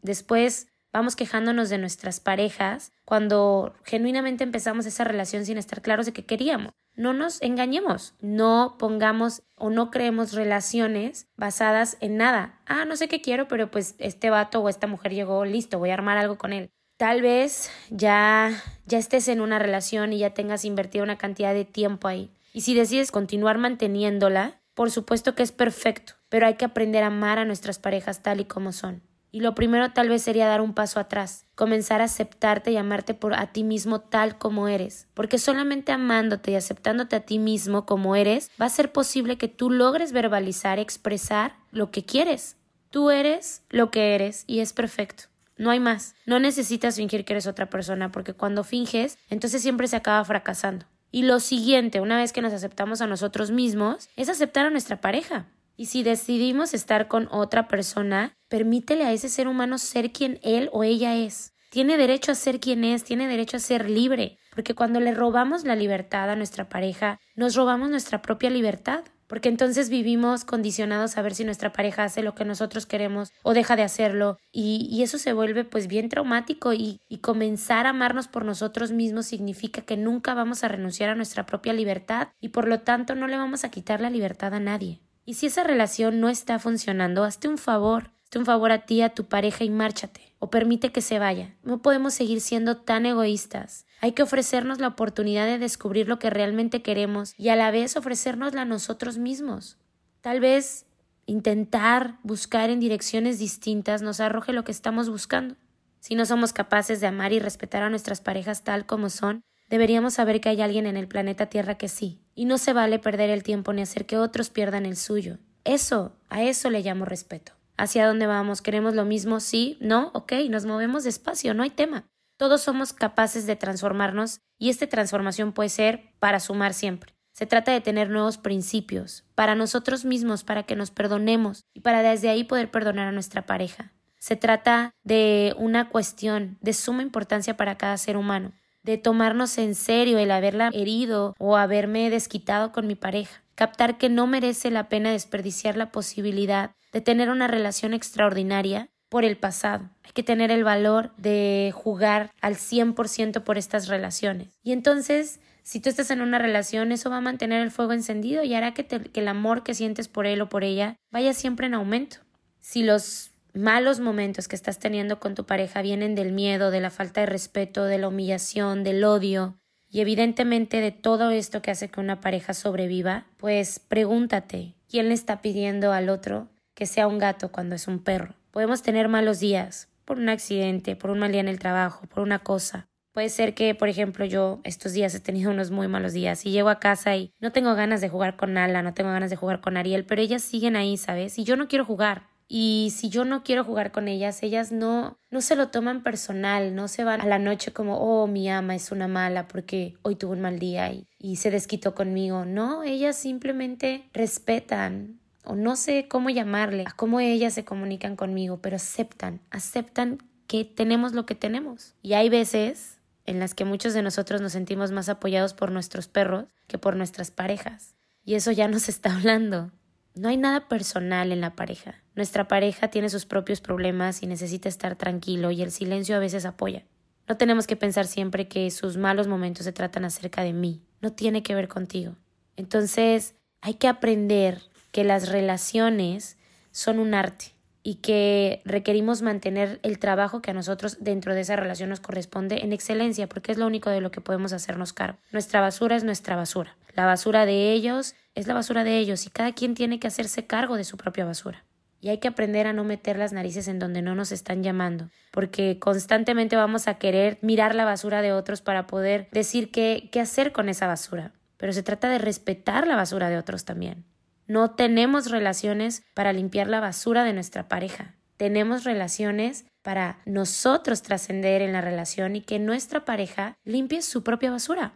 Después 0.00 0.68
vamos 0.90 1.16
quejándonos 1.16 1.68
de 1.68 1.76
nuestras 1.76 2.18
parejas 2.18 2.90
cuando 3.04 3.74
genuinamente 3.84 4.42
empezamos 4.42 4.86
esa 4.86 5.04
relación 5.04 5.44
sin 5.44 5.58
estar 5.58 5.82
claros 5.82 6.06
de 6.06 6.14
qué 6.14 6.24
queríamos. 6.24 6.72
No 6.96 7.12
nos 7.12 7.42
engañemos, 7.42 8.14
no 8.20 8.76
pongamos 8.78 9.42
o 9.56 9.70
no 9.70 9.90
creemos 9.90 10.32
relaciones 10.32 11.28
basadas 11.36 11.96
en 12.00 12.16
nada. 12.16 12.60
Ah, 12.66 12.84
no 12.84 12.96
sé 12.96 13.08
qué 13.08 13.20
quiero, 13.20 13.48
pero 13.48 13.70
pues 13.70 13.96
este 13.98 14.30
vato 14.30 14.60
o 14.60 14.68
esta 14.68 14.86
mujer 14.86 15.12
llegó, 15.12 15.44
listo, 15.44 15.78
voy 15.78 15.90
a 15.90 15.94
armar 15.94 16.18
algo 16.18 16.38
con 16.38 16.52
él. 16.52 16.70
Tal 16.96 17.22
vez 17.22 17.70
ya 17.90 18.52
ya 18.86 18.98
estés 18.98 19.28
en 19.28 19.40
una 19.40 19.58
relación 19.58 20.12
y 20.12 20.18
ya 20.18 20.34
tengas 20.34 20.64
invertido 20.64 21.02
una 21.02 21.18
cantidad 21.18 21.52
de 21.52 21.64
tiempo 21.64 22.06
ahí. 22.06 22.30
Y 22.52 22.60
si 22.60 22.74
decides 22.74 23.10
continuar 23.10 23.58
manteniéndola, 23.58 24.60
por 24.74 24.90
supuesto 24.90 25.34
que 25.34 25.42
es 25.42 25.52
perfecto, 25.52 26.14
pero 26.28 26.46
hay 26.46 26.54
que 26.54 26.64
aprender 26.64 27.02
a 27.02 27.08
amar 27.08 27.38
a 27.38 27.44
nuestras 27.44 27.78
parejas 27.78 28.22
tal 28.22 28.40
y 28.40 28.44
como 28.44 28.72
son. 28.72 29.02
Y 29.34 29.40
lo 29.40 29.56
primero 29.56 29.90
tal 29.90 30.08
vez 30.08 30.22
sería 30.22 30.46
dar 30.46 30.60
un 30.60 30.74
paso 30.74 31.00
atrás, 31.00 31.44
comenzar 31.56 32.00
a 32.00 32.04
aceptarte 32.04 32.70
y 32.70 32.76
amarte 32.76 33.14
por 33.14 33.34
a 33.34 33.48
ti 33.48 33.64
mismo 33.64 33.98
tal 34.00 34.38
como 34.38 34.68
eres, 34.68 35.08
porque 35.12 35.38
solamente 35.38 35.90
amándote 35.90 36.52
y 36.52 36.54
aceptándote 36.54 37.16
a 37.16 37.26
ti 37.26 37.40
mismo 37.40 37.84
como 37.84 38.14
eres, 38.14 38.52
va 38.62 38.66
a 38.66 38.68
ser 38.68 38.92
posible 38.92 39.36
que 39.36 39.48
tú 39.48 39.72
logres 39.72 40.12
verbalizar, 40.12 40.78
expresar 40.78 41.56
lo 41.72 41.90
que 41.90 42.04
quieres. 42.04 42.58
Tú 42.90 43.10
eres 43.10 43.64
lo 43.70 43.90
que 43.90 44.14
eres 44.14 44.44
y 44.46 44.60
es 44.60 44.72
perfecto. 44.72 45.24
No 45.56 45.70
hay 45.70 45.80
más. 45.80 46.14
No 46.26 46.38
necesitas 46.38 46.94
fingir 46.94 47.24
que 47.24 47.32
eres 47.32 47.48
otra 47.48 47.68
persona, 47.68 48.12
porque 48.12 48.34
cuando 48.34 48.62
finges, 48.62 49.18
entonces 49.30 49.62
siempre 49.62 49.88
se 49.88 49.96
acaba 49.96 50.24
fracasando. 50.24 50.86
Y 51.10 51.24
lo 51.24 51.40
siguiente, 51.40 52.00
una 52.00 52.18
vez 52.18 52.32
que 52.32 52.40
nos 52.40 52.52
aceptamos 52.52 53.00
a 53.00 53.08
nosotros 53.08 53.50
mismos, 53.50 54.08
es 54.14 54.28
aceptar 54.28 54.66
a 54.66 54.70
nuestra 54.70 55.00
pareja. 55.00 55.48
Y 55.76 55.86
si 55.86 56.04
decidimos 56.04 56.72
estar 56.72 57.08
con 57.08 57.28
otra 57.32 57.66
persona, 57.66 58.36
permítele 58.54 59.02
a 59.02 59.10
ese 59.10 59.30
ser 59.30 59.48
humano 59.48 59.78
ser 59.78 60.12
quien 60.12 60.38
él 60.44 60.70
o 60.70 60.84
ella 60.84 61.16
es. 61.16 61.54
Tiene 61.70 61.96
derecho 61.96 62.30
a 62.30 62.36
ser 62.36 62.60
quien 62.60 62.84
es, 62.84 63.02
tiene 63.02 63.26
derecho 63.26 63.56
a 63.56 63.60
ser 63.60 63.90
libre, 63.90 64.38
porque 64.54 64.76
cuando 64.76 65.00
le 65.00 65.12
robamos 65.12 65.64
la 65.64 65.74
libertad 65.74 66.30
a 66.30 66.36
nuestra 66.36 66.68
pareja, 66.68 67.18
nos 67.34 67.56
robamos 67.56 67.90
nuestra 67.90 68.22
propia 68.22 68.50
libertad, 68.50 69.02
porque 69.26 69.48
entonces 69.48 69.90
vivimos 69.90 70.44
condicionados 70.44 71.18
a 71.18 71.22
ver 71.22 71.34
si 71.34 71.42
nuestra 71.42 71.72
pareja 71.72 72.04
hace 72.04 72.22
lo 72.22 72.36
que 72.36 72.44
nosotros 72.44 72.86
queremos 72.86 73.32
o 73.42 73.54
deja 73.54 73.74
de 73.74 73.82
hacerlo, 73.82 74.38
y, 74.52 75.02
eso 75.02 75.18
se 75.18 75.32
vuelve 75.32 75.64
pues 75.64 75.88
bien 75.88 76.08
traumático 76.08 76.72
y, 76.72 77.00
y 77.08 77.18
comenzar 77.18 77.86
a 77.86 77.90
amarnos 77.90 78.28
por 78.28 78.44
nosotros 78.44 78.92
mismos 78.92 79.26
significa 79.26 79.82
que 79.82 79.96
nunca 79.96 80.32
vamos 80.32 80.62
a 80.62 80.68
renunciar 80.68 81.10
a 81.10 81.16
nuestra 81.16 81.44
propia 81.44 81.72
libertad 81.72 82.28
y 82.40 82.50
por 82.50 82.68
lo 82.68 82.82
tanto 82.82 83.16
no 83.16 83.26
le 83.26 83.36
vamos 83.36 83.64
a 83.64 83.72
quitar 83.72 84.00
la 84.00 84.10
libertad 84.10 84.54
a 84.54 84.60
nadie. 84.60 85.00
Y 85.26 85.34
si 85.34 85.46
esa 85.46 85.64
relación 85.64 86.20
no 86.20 86.28
está 86.28 86.60
funcionando, 86.60 87.24
hazte 87.24 87.48
un 87.48 87.58
favor, 87.58 88.13
un 88.38 88.46
favor 88.46 88.72
a 88.72 88.86
ti, 88.86 89.02
a 89.02 89.10
tu 89.10 89.24
pareja 89.24 89.64
y 89.64 89.70
márchate, 89.70 90.32
o 90.38 90.50
permite 90.50 90.92
que 90.92 91.00
se 91.00 91.18
vaya. 91.18 91.54
No 91.62 91.82
podemos 91.82 92.14
seguir 92.14 92.40
siendo 92.40 92.76
tan 92.76 93.06
egoístas. 93.06 93.86
Hay 94.00 94.12
que 94.12 94.22
ofrecernos 94.22 94.80
la 94.80 94.88
oportunidad 94.88 95.46
de 95.46 95.58
descubrir 95.58 96.08
lo 96.08 96.18
que 96.18 96.30
realmente 96.30 96.82
queremos 96.82 97.34
y 97.38 97.48
a 97.48 97.56
la 97.56 97.70
vez 97.70 97.96
ofrecérnosla 97.96 98.62
a 98.62 98.66
nosotros 98.66 99.18
mismos. 99.18 99.78
Tal 100.20 100.40
vez 100.40 100.86
intentar 101.26 102.18
buscar 102.22 102.70
en 102.70 102.80
direcciones 102.80 103.38
distintas 103.38 104.02
nos 104.02 104.20
arroje 104.20 104.52
lo 104.52 104.64
que 104.64 104.72
estamos 104.72 105.08
buscando. 105.08 105.56
Si 106.00 106.14
no 106.14 106.26
somos 106.26 106.52
capaces 106.52 107.00
de 107.00 107.06
amar 107.06 107.32
y 107.32 107.38
respetar 107.38 107.82
a 107.82 107.90
nuestras 107.90 108.20
parejas 108.20 108.62
tal 108.62 108.84
como 108.84 109.08
son, 109.08 109.42
Deberíamos 109.68 110.14
saber 110.14 110.40
que 110.40 110.50
hay 110.50 110.60
alguien 110.60 110.86
en 110.86 110.96
el 110.96 111.08
planeta 111.08 111.46
Tierra 111.46 111.76
que 111.76 111.88
sí, 111.88 112.20
y 112.34 112.44
no 112.44 112.58
se 112.58 112.72
vale 112.72 112.98
perder 112.98 113.30
el 113.30 113.42
tiempo 113.42 113.72
ni 113.72 113.82
hacer 113.82 114.06
que 114.06 114.18
otros 114.18 114.50
pierdan 114.50 114.86
el 114.86 114.96
suyo. 114.96 115.38
Eso, 115.64 116.12
a 116.28 116.42
eso 116.42 116.70
le 116.70 116.82
llamo 116.82 117.06
respeto. 117.06 117.52
¿Hacia 117.76 118.06
dónde 118.06 118.26
vamos? 118.26 118.62
¿Queremos 118.62 118.94
lo 118.94 119.04
mismo? 119.04 119.40
Sí, 119.40 119.76
no, 119.80 120.10
ok, 120.14 120.32
nos 120.50 120.64
movemos 120.64 121.04
despacio, 121.04 121.54
no 121.54 121.62
hay 121.62 121.70
tema. 121.70 122.06
Todos 122.36 122.62
somos 122.62 122.92
capaces 122.92 123.46
de 123.46 123.56
transformarnos 123.56 124.40
y 124.58 124.70
esta 124.70 124.86
transformación 124.86 125.52
puede 125.52 125.68
ser 125.68 126.12
para 126.18 126.40
sumar 126.40 126.74
siempre. 126.74 127.14
Se 127.32 127.46
trata 127.46 127.72
de 127.72 127.80
tener 127.80 128.10
nuevos 128.10 128.38
principios, 128.38 129.24
para 129.34 129.54
nosotros 129.54 130.04
mismos, 130.04 130.44
para 130.44 130.62
que 130.62 130.76
nos 130.76 130.90
perdonemos 130.90 131.64
y 131.74 131.80
para 131.80 132.02
desde 132.02 132.28
ahí 132.28 132.44
poder 132.44 132.70
perdonar 132.70 133.08
a 133.08 133.12
nuestra 133.12 133.46
pareja. 133.46 133.92
Se 134.18 134.36
trata 134.36 134.92
de 135.02 135.54
una 135.58 135.88
cuestión 135.88 136.58
de 136.60 136.72
suma 136.72 137.02
importancia 137.02 137.56
para 137.56 137.76
cada 137.76 137.98
ser 137.98 138.16
humano 138.16 138.52
de 138.84 138.98
tomarnos 138.98 139.58
en 139.58 139.74
serio 139.74 140.18
el 140.18 140.30
haberla 140.30 140.70
herido 140.72 141.34
o 141.38 141.56
haberme 141.56 142.10
desquitado 142.10 142.70
con 142.70 142.86
mi 142.86 142.94
pareja, 142.94 143.42
captar 143.54 143.98
que 143.98 144.10
no 144.10 144.26
merece 144.26 144.70
la 144.70 144.88
pena 144.88 145.10
desperdiciar 145.10 145.76
la 145.76 145.90
posibilidad 145.90 146.72
de 146.94 147.00
tener 147.00 147.28
una 147.28 147.48
relación 147.48 147.92
extraordinaria 147.92 148.88
por 149.08 149.24
el 149.24 149.36
pasado. 149.36 149.90
Hay 150.04 150.12
que 150.12 150.22
tener 150.22 150.52
el 150.52 150.62
valor 150.62 151.10
de 151.16 151.72
jugar 151.74 152.30
al 152.40 152.54
100% 152.54 153.42
por 153.42 153.58
estas 153.58 153.88
relaciones. 153.88 154.48
Y 154.62 154.70
entonces, 154.70 155.40
si 155.64 155.80
tú 155.80 155.88
estás 155.88 156.12
en 156.12 156.20
una 156.20 156.38
relación, 156.38 156.92
eso 156.92 157.10
va 157.10 157.16
a 157.16 157.20
mantener 157.20 157.62
el 157.62 157.72
fuego 157.72 157.92
encendido 157.94 158.44
y 158.44 158.54
hará 158.54 158.74
que, 158.74 158.86
que 158.86 159.20
el 159.20 159.26
amor 159.26 159.64
que 159.64 159.74
sientes 159.74 160.06
por 160.06 160.24
él 160.24 160.40
o 160.40 160.48
por 160.48 160.62
ella 160.62 160.96
vaya 161.10 161.34
siempre 161.34 161.66
en 161.66 161.74
aumento. 161.74 162.18
Si 162.60 162.84
los 162.84 163.32
malos 163.52 163.98
momentos 163.98 164.46
que 164.46 164.56
estás 164.56 164.78
teniendo 164.78 165.18
con 165.18 165.34
tu 165.34 165.44
pareja 165.46 165.82
vienen 165.82 166.14
del 166.14 166.30
miedo, 166.30 166.70
de 166.70 166.80
la 166.80 166.90
falta 166.90 167.22
de 167.22 167.26
respeto, 167.26 167.86
de 167.86 167.98
la 167.98 168.06
humillación, 168.06 168.84
del 168.84 169.02
odio 169.02 169.58
y 169.90 170.00
evidentemente 170.00 170.80
de 170.80 170.92
todo 170.92 171.30
esto 171.30 171.60
que 171.60 171.72
hace 171.72 171.88
que 171.88 171.98
una 171.98 172.20
pareja 172.20 172.54
sobreviva, 172.54 173.26
pues 173.36 173.80
pregúntate, 173.80 174.76
¿quién 174.88 175.08
le 175.08 175.14
está 175.14 175.40
pidiendo 175.42 175.92
al 175.92 176.08
otro 176.08 176.53
que 176.74 176.86
sea 176.86 177.06
un 177.06 177.18
gato 177.18 177.50
cuando 177.50 177.74
es 177.74 177.88
un 177.88 177.98
perro? 177.98 178.34
Podemos 178.50 178.82
tener 178.82 179.08
malos 179.08 179.40
días 179.40 179.88
por 180.04 180.18
un 180.18 180.28
accidente, 180.28 180.96
por 180.96 181.10
un 181.10 181.18
mal 181.18 181.32
día 181.32 181.40
en 181.40 181.48
el 181.48 181.58
trabajo, 181.58 182.06
por 182.06 182.22
una 182.22 182.40
cosa. 182.40 182.88
Puede 183.12 183.28
ser 183.28 183.54
que, 183.54 183.76
por 183.76 183.88
ejemplo, 183.88 184.24
yo 184.24 184.60
estos 184.64 184.92
días 184.92 185.14
he 185.14 185.20
tenido 185.20 185.52
unos 185.52 185.70
muy 185.70 185.86
malos 185.86 186.12
días 186.12 186.44
y 186.44 186.50
llego 186.50 186.68
a 186.68 186.80
casa 186.80 187.14
y 187.14 187.32
no 187.38 187.52
tengo 187.52 187.74
ganas 187.76 188.00
de 188.00 188.08
jugar 188.08 188.36
con 188.36 188.58
Ala, 188.58 188.82
no 188.82 188.92
tengo 188.92 189.10
ganas 189.10 189.30
de 189.30 189.36
jugar 189.36 189.60
con 189.60 189.76
Ariel, 189.76 190.04
pero 190.04 190.20
ellas 190.20 190.42
siguen 190.42 190.74
ahí, 190.74 190.96
¿sabes? 190.96 191.38
Y 191.38 191.44
yo 191.44 191.56
no 191.56 191.68
quiero 191.68 191.84
jugar. 191.84 192.26
Y 192.48 192.92
si 192.94 193.08
yo 193.08 193.24
no 193.24 193.42
quiero 193.42 193.64
jugar 193.64 193.92
con 193.92 194.08
ellas, 194.08 194.42
ellas 194.42 194.72
no, 194.72 195.16
no 195.30 195.40
se 195.40 195.56
lo 195.56 195.68
toman 195.68 196.02
personal, 196.02 196.74
no 196.74 196.88
se 196.88 197.04
van 197.04 197.20
a 197.20 197.26
la 197.26 197.38
noche 197.38 197.72
como, 197.72 197.98
oh, 197.98 198.26
mi 198.26 198.50
ama 198.50 198.74
es 198.74 198.90
una 198.90 199.08
mala 199.08 199.48
porque 199.48 199.94
hoy 200.02 200.16
tuvo 200.16 200.32
un 200.32 200.40
mal 200.40 200.58
día 200.58 200.92
y, 200.92 201.06
y 201.18 201.36
se 201.36 201.50
desquitó 201.50 201.94
conmigo. 201.94 202.44
No, 202.44 202.82
ellas 202.82 203.16
simplemente 203.16 204.08
respetan 204.12 205.20
o 205.44 205.54
no 205.54 205.76
sé 205.76 206.06
cómo 206.08 206.30
llamarle, 206.30 206.84
a 206.86 206.92
cómo 206.92 207.20
ellas 207.20 207.54
se 207.54 207.64
comunican 207.64 208.16
conmigo, 208.16 208.58
pero 208.60 208.76
aceptan, 208.76 209.40
aceptan 209.50 210.18
que 210.46 210.64
tenemos 210.64 211.12
lo 211.12 211.26
que 211.26 211.34
tenemos. 211.34 211.94
Y 212.02 212.14
hay 212.14 212.28
veces 212.28 212.98
en 213.26 213.38
las 213.38 213.54
que 213.54 213.64
muchos 213.64 213.94
de 213.94 214.02
nosotros 214.02 214.40
nos 214.40 214.52
sentimos 214.52 214.92
más 214.92 215.08
apoyados 215.08 215.54
por 215.54 215.70
nuestros 215.70 216.08
perros 216.08 216.46
que 216.66 216.78
por 216.78 216.96
nuestras 216.96 217.30
parejas. 217.30 217.94
Y 218.24 218.34
eso 218.34 218.52
ya 218.52 218.68
nos 218.68 218.88
está 218.88 219.14
hablando. 219.14 219.70
No 220.14 220.28
hay 220.28 220.36
nada 220.36 220.68
personal 220.68 221.32
en 221.32 221.40
la 221.40 221.56
pareja. 221.56 222.02
Nuestra 222.14 222.46
pareja 222.46 222.88
tiene 222.88 223.08
sus 223.08 223.26
propios 223.26 223.60
problemas 223.60 224.22
y 224.22 224.26
necesita 224.26 224.68
estar 224.68 224.96
tranquilo 224.96 225.50
y 225.50 225.62
el 225.62 225.72
silencio 225.72 226.14
a 226.14 226.20
veces 226.20 226.44
apoya. 226.44 226.84
No 227.26 227.36
tenemos 227.36 227.66
que 227.66 227.76
pensar 227.76 228.06
siempre 228.06 228.48
que 228.48 228.70
sus 228.70 228.96
malos 228.96 229.26
momentos 229.26 229.64
se 229.64 229.72
tratan 229.72 230.04
acerca 230.04 230.42
de 230.42 230.52
mí. 230.52 230.82
No 231.00 231.12
tiene 231.12 231.42
que 231.42 231.54
ver 231.54 231.68
contigo. 231.68 232.16
Entonces, 232.56 233.34
hay 233.60 233.74
que 233.74 233.88
aprender 233.88 234.60
que 234.94 235.02
las 235.02 235.28
relaciones 235.28 236.38
son 236.70 237.00
un 237.00 237.14
arte. 237.14 237.46
y 237.86 237.96
que 237.96 238.62
requerimos 238.64 239.20
mantener 239.20 239.78
el 239.82 239.98
trabajo 239.98 240.40
que 240.40 240.52
a 240.52 240.54
nosotros 240.54 240.96
dentro 241.00 241.34
de 241.34 241.42
esa 241.42 241.54
relación 241.54 241.90
nos 241.90 242.00
corresponde 242.00 242.64
en 242.64 242.72
excelencia, 242.72 243.28
porque 243.28 243.52
es 243.52 243.58
lo 243.58 243.66
único 243.66 243.90
de 243.90 244.00
lo 244.00 244.10
que 244.10 244.22
podemos 244.22 244.54
hacernos 244.54 244.94
cargo. 244.94 245.18
Nuestra 245.32 245.60
basura 245.60 245.94
es 245.94 246.02
nuestra 246.02 246.34
basura. 246.34 246.78
La 246.94 247.04
basura 247.04 247.44
de 247.44 247.72
ellos 247.72 248.14
es 248.34 248.46
la 248.46 248.54
basura 248.54 248.84
de 248.84 248.96
ellos 248.96 249.26
y 249.26 249.28
cada 249.28 249.52
quien 249.52 249.74
tiene 249.74 250.00
que 250.00 250.06
hacerse 250.06 250.46
cargo 250.46 250.78
de 250.78 250.84
su 250.84 250.96
propia 250.96 251.26
basura. 251.26 251.62
Y 252.00 252.08
hay 252.08 252.20
que 252.20 252.28
aprender 252.28 252.66
a 252.66 252.72
no 252.72 252.84
meter 252.84 253.18
las 253.18 253.34
narices 253.34 253.68
en 253.68 253.78
donde 253.78 254.00
no 254.00 254.14
nos 254.14 254.32
están 254.32 254.62
llamando, 254.62 255.10
porque 255.30 255.78
constantemente 255.78 256.56
vamos 256.56 256.88
a 256.88 256.94
querer 256.94 257.36
mirar 257.42 257.74
la 257.74 257.84
basura 257.84 258.22
de 258.22 258.32
otros 258.32 258.62
para 258.62 258.86
poder 258.86 259.28
decir 259.30 259.70
qué, 259.70 260.08
qué 260.10 260.20
hacer 260.20 260.52
con 260.52 260.70
esa 260.70 260.86
basura. 260.86 261.32
Pero 261.58 261.74
se 261.74 261.82
trata 261.82 262.08
de 262.08 262.16
respetar 262.16 262.86
la 262.86 262.96
basura 262.96 263.28
de 263.28 263.36
otros 263.36 263.66
también. 263.66 264.06
No 264.46 264.72
tenemos 264.72 265.30
relaciones 265.30 266.02
para 266.14 266.32
limpiar 266.32 266.68
la 266.68 266.80
basura 266.80 267.24
de 267.24 267.32
nuestra 267.32 267.68
pareja. 267.68 268.14
Tenemos 268.36 268.84
relaciones 268.84 269.64
para 269.82 270.18
nosotros 270.26 271.02
trascender 271.02 271.62
en 271.62 271.72
la 271.72 271.80
relación 271.80 272.36
y 272.36 272.40
que 272.40 272.58
nuestra 272.58 273.04
pareja 273.04 273.54
limpie 273.64 274.02
su 274.02 274.22
propia 274.22 274.50
basura. 274.50 274.94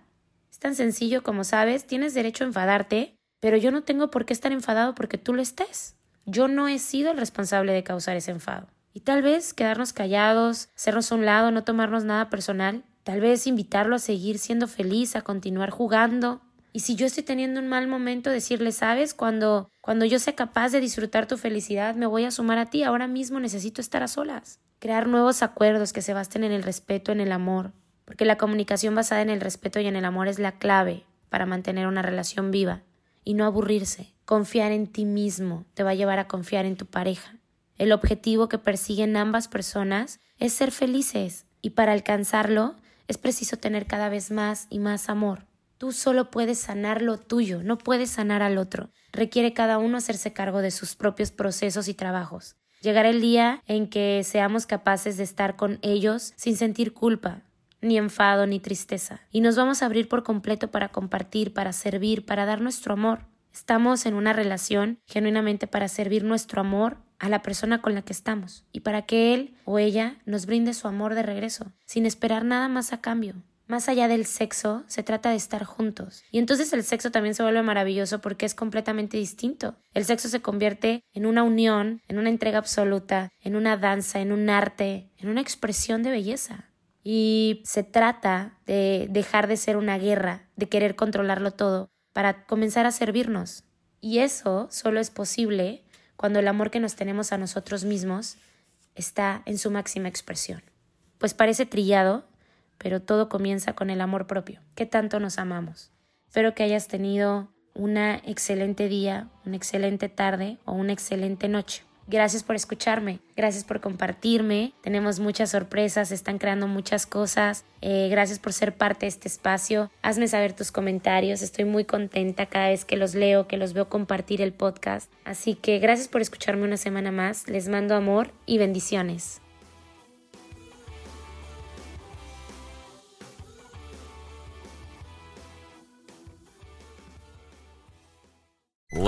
Es 0.50 0.58
tan 0.58 0.74
sencillo 0.74 1.22
como 1.22 1.44
sabes, 1.44 1.86
tienes 1.86 2.14
derecho 2.14 2.44
a 2.44 2.48
enfadarte, 2.48 3.16
pero 3.40 3.56
yo 3.56 3.70
no 3.70 3.84
tengo 3.84 4.10
por 4.10 4.24
qué 4.24 4.32
estar 4.32 4.52
enfadado 4.52 4.94
porque 4.94 5.18
tú 5.18 5.34
lo 5.34 5.42
estés. 5.42 5.96
Yo 6.26 6.48
no 6.48 6.68
he 6.68 6.78
sido 6.78 7.10
el 7.10 7.16
responsable 7.16 7.72
de 7.72 7.84
causar 7.84 8.16
ese 8.16 8.32
enfado. 8.32 8.66
Y 8.92 9.00
tal 9.00 9.22
vez 9.22 9.54
quedarnos 9.54 9.92
callados, 9.92 10.68
hacernos 10.74 11.12
a 11.12 11.14
un 11.14 11.24
lado, 11.24 11.50
no 11.52 11.64
tomarnos 11.64 12.04
nada 12.04 12.28
personal, 12.30 12.84
tal 13.04 13.20
vez 13.20 13.46
invitarlo 13.46 13.96
a 13.96 14.00
seguir 14.00 14.38
siendo 14.38 14.66
feliz, 14.66 15.14
a 15.14 15.22
continuar 15.22 15.70
jugando, 15.70 16.42
y 16.72 16.80
si 16.80 16.94
yo 16.94 17.06
estoy 17.06 17.22
teniendo 17.22 17.60
un 17.60 17.68
mal 17.68 17.88
momento, 17.88 18.30
decirle, 18.30 18.72
sabes, 18.72 19.14
cuando, 19.14 19.70
cuando 19.80 20.04
yo 20.04 20.18
sea 20.18 20.34
capaz 20.34 20.70
de 20.70 20.80
disfrutar 20.80 21.26
tu 21.26 21.38
felicidad, 21.38 21.94
me 21.94 22.06
voy 22.06 22.24
a 22.24 22.30
sumar 22.30 22.58
a 22.58 22.66
ti. 22.66 22.82
Ahora 22.82 23.06
mismo 23.06 23.40
necesito 23.40 23.80
estar 23.80 24.02
a 24.02 24.08
solas. 24.08 24.60
Crear 24.78 25.08
nuevos 25.08 25.42
acuerdos 25.42 25.92
que 25.92 26.02
se 26.02 26.14
basten 26.14 26.44
en 26.44 26.52
el 26.52 26.62
respeto, 26.62 27.10
en 27.10 27.20
el 27.20 27.32
amor. 27.32 27.72
Porque 28.04 28.24
la 28.24 28.38
comunicación 28.38 28.94
basada 28.94 29.22
en 29.22 29.30
el 29.30 29.40
respeto 29.40 29.80
y 29.80 29.86
en 29.86 29.96
el 29.96 30.04
amor 30.04 30.28
es 30.28 30.38
la 30.38 30.58
clave 30.58 31.04
para 31.30 31.46
mantener 31.46 31.86
una 31.86 32.02
relación 32.02 32.50
viva 32.50 32.82
y 33.24 33.34
no 33.34 33.44
aburrirse. 33.44 34.14
Confiar 34.24 34.72
en 34.72 34.86
ti 34.86 35.04
mismo 35.04 35.64
te 35.74 35.82
va 35.82 35.90
a 35.90 35.94
llevar 35.94 36.18
a 36.18 36.28
confiar 36.28 36.64
en 36.64 36.76
tu 36.76 36.86
pareja. 36.86 37.36
El 37.76 37.92
objetivo 37.92 38.48
que 38.48 38.58
persiguen 38.58 39.16
ambas 39.16 39.48
personas 39.48 40.20
es 40.38 40.52
ser 40.52 40.70
felices 40.70 41.46
y 41.62 41.70
para 41.70 41.92
alcanzarlo 41.92 42.76
es 43.08 43.18
preciso 43.18 43.56
tener 43.56 43.86
cada 43.86 44.08
vez 44.08 44.30
más 44.30 44.66
y 44.70 44.78
más 44.78 45.08
amor. 45.08 45.47
Tú 45.78 45.92
solo 45.92 46.30
puedes 46.30 46.58
sanar 46.58 47.02
lo 47.02 47.18
tuyo, 47.18 47.62
no 47.62 47.78
puedes 47.78 48.10
sanar 48.10 48.42
al 48.42 48.58
otro. 48.58 48.90
Requiere 49.12 49.52
cada 49.52 49.78
uno 49.78 49.96
hacerse 49.96 50.32
cargo 50.32 50.60
de 50.60 50.72
sus 50.72 50.96
propios 50.96 51.30
procesos 51.30 51.86
y 51.86 51.94
trabajos. 51.94 52.56
Llegará 52.80 53.08
el 53.10 53.20
día 53.20 53.62
en 53.66 53.88
que 53.88 54.22
seamos 54.24 54.66
capaces 54.66 55.16
de 55.16 55.22
estar 55.22 55.54
con 55.54 55.78
ellos 55.82 56.32
sin 56.36 56.56
sentir 56.56 56.92
culpa, 56.92 57.42
ni 57.80 57.96
enfado, 57.96 58.46
ni 58.46 58.58
tristeza. 58.58 59.20
Y 59.30 59.40
nos 59.40 59.54
vamos 59.54 59.82
a 59.82 59.86
abrir 59.86 60.08
por 60.08 60.24
completo 60.24 60.72
para 60.72 60.88
compartir, 60.88 61.54
para 61.54 61.72
servir, 61.72 62.26
para 62.26 62.44
dar 62.44 62.60
nuestro 62.60 62.92
amor. 62.92 63.20
Estamos 63.52 64.04
en 64.04 64.14
una 64.14 64.32
relación 64.32 64.98
genuinamente 65.06 65.68
para 65.68 65.86
servir 65.86 66.24
nuestro 66.24 66.60
amor 66.60 66.98
a 67.20 67.28
la 67.28 67.42
persona 67.42 67.80
con 67.82 67.94
la 67.94 68.02
que 68.02 68.12
estamos 68.12 68.64
y 68.72 68.80
para 68.80 69.02
que 69.02 69.34
él 69.34 69.54
o 69.64 69.78
ella 69.78 70.18
nos 70.24 70.46
brinde 70.46 70.74
su 70.74 70.86
amor 70.88 71.14
de 71.14 71.22
regreso, 71.22 71.72
sin 71.84 72.06
esperar 72.06 72.44
nada 72.44 72.68
más 72.68 72.92
a 72.92 73.00
cambio. 73.00 73.34
Más 73.68 73.90
allá 73.90 74.08
del 74.08 74.24
sexo, 74.24 74.82
se 74.86 75.02
trata 75.02 75.28
de 75.28 75.36
estar 75.36 75.62
juntos. 75.64 76.24
Y 76.30 76.38
entonces 76.38 76.72
el 76.72 76.82
sexo 76.82 77.10
también 77.10 77.34
se 77.34 77.42
vuelve 77.42 77.62
maravilloso 77.62 78.22
porque 78.22 78.46
es 78.46 78.54
completamente 78.54 79.18
distinto. 79.18 79.76
El 79.92 80.06
sexo 80.06 80.30
se 80.30 80.40
convierte 80.40 81.04
en 81.12 81.26
una 81.26 81.42
unión, 81.42 82.00
en 82.08 82.18
una 82.18 82.30
entrega 82.30 82.56
absoluta, 82.56 83.30
en 83.40 83.56
una 83.56 83.76
danza, 83.76 84.20
en 84.20 84.32
un 84.32 84.48
arte, 84.48 85.10
en 85.18 85.28
una 85.28 85.42
expresión 85.42 86.02
de 86.02 86.10
belleza. 86.10 86.70
Y 87.04 87.60
se 87.66 87.82
trata 87.82 88.58
de 88.64 89.06
dejar 89.10 89.48
de 89.48 89.58
ser 89.58 89.76
una 89.76 89.98
guerra, 89.98 90.48
de 90.56 90.70
querer 90.70 90.96
controlarlo 90.96 91.50
todo, 91.50 91.90
para 92.14 92.46
comenzar 92.46 92.86
a 92.86 92.90
servirnos. 92.90 93.64
Y 94.00 94.20
eso 94.20 94.68
solo 94.70 94.98
es 94.98 95.10
posible 95.10 95.84
cuando 96.16 96.38
el 96.38 96.48
amor 96.48 96.70
que 96.70 96.80
nos 96.80 96.96
tenemos 96.96 97.32
a 97.32 97.38
nosotros 97.38 97.84
mismos 97.84 98.38
está 98.94 99.42
en 99.44 99.58
su 99.58 99.70
máxima 99.70 100.08
expresión. 100.08 100.62
Pues 101.18 101.34
parece 101.34 101.66
trillado, 101.66 102.27
pero 102.78 103.02
todo 103.02 103.28
comienza 103.28 103.74
con 103.74 103.90
el 103.90 104.00
amor 104.00 104.26
propio. 104.26 104.60
¿Qué 104.74 104.86
tanto 104.86 105.20
nos 105.20 105.38
amamos? 105.38 105.92
Espero 106.26 106.54
que 106.54 106.62
hayas 106.62 106.88
tenido 106.88 107.48
una 107.74 108.16
excelente 108.16 108.88
día, 108.88 109.28
una 109.44 109.56
excelente 109.56 110.08
tarde 110.08 110.58
o 110.64 110.72
una 110.72 110.92
excelente 110.92 111.48
noche. 111.48 111.84
Gracias 112.10 112.42
por 112.42 112.56
escucharme, 112.56 113.20
gracias 113.36 113.64
por 113.64 113.82
compartirme. 113.82 114.72
Tenemos 114.82 115.20
muchas 115.20 115.50
sorpresas, 115.50 116.10
están 116.10 116.38
creando 116.38 116.66
muchas 116.66 117.04
cosas. 117.04 117.66
Eh, 117.82 118.08
gracias 118.10 118.38
por 118.38 118.54
ser 118.54 118.74
parte 118.74 119.04
de 119.04 119.08
este 119.08 119.28
espacio. 119.28 119.90
Hazme 120.00 120.26
saber 120.26 120.54
tus 120.54 120.72
comentarios. 120.72 121.42
Estoy 121.42 121.66
muy 121.66 121.84
contenta 121.84 122.46
cada 122.46 122.68
vez 122.68 122.86
que 122.86 122.96
los 122.96 123.14
leo, 123.14 123.46
que 123.46 123.58
los 123.58 123.74
veo 123.74 123.90
compartir 123.90 124.40
el 124.40 124.54
podcast. 124.54 125.12
Así 125.26 125.54
que 125.54 125.80
gracias 125.80 126.08
por 126.08 126.22
escucharme 126.22 126.64
una 126.64 126.78
semana 126.78 127.12
más. 127.12 127.46
Les 127.46 127.68
mando 127.68 127.94
amor 127.94 128.32
y 128.46 128.56
bendiciones. 128.56 129.42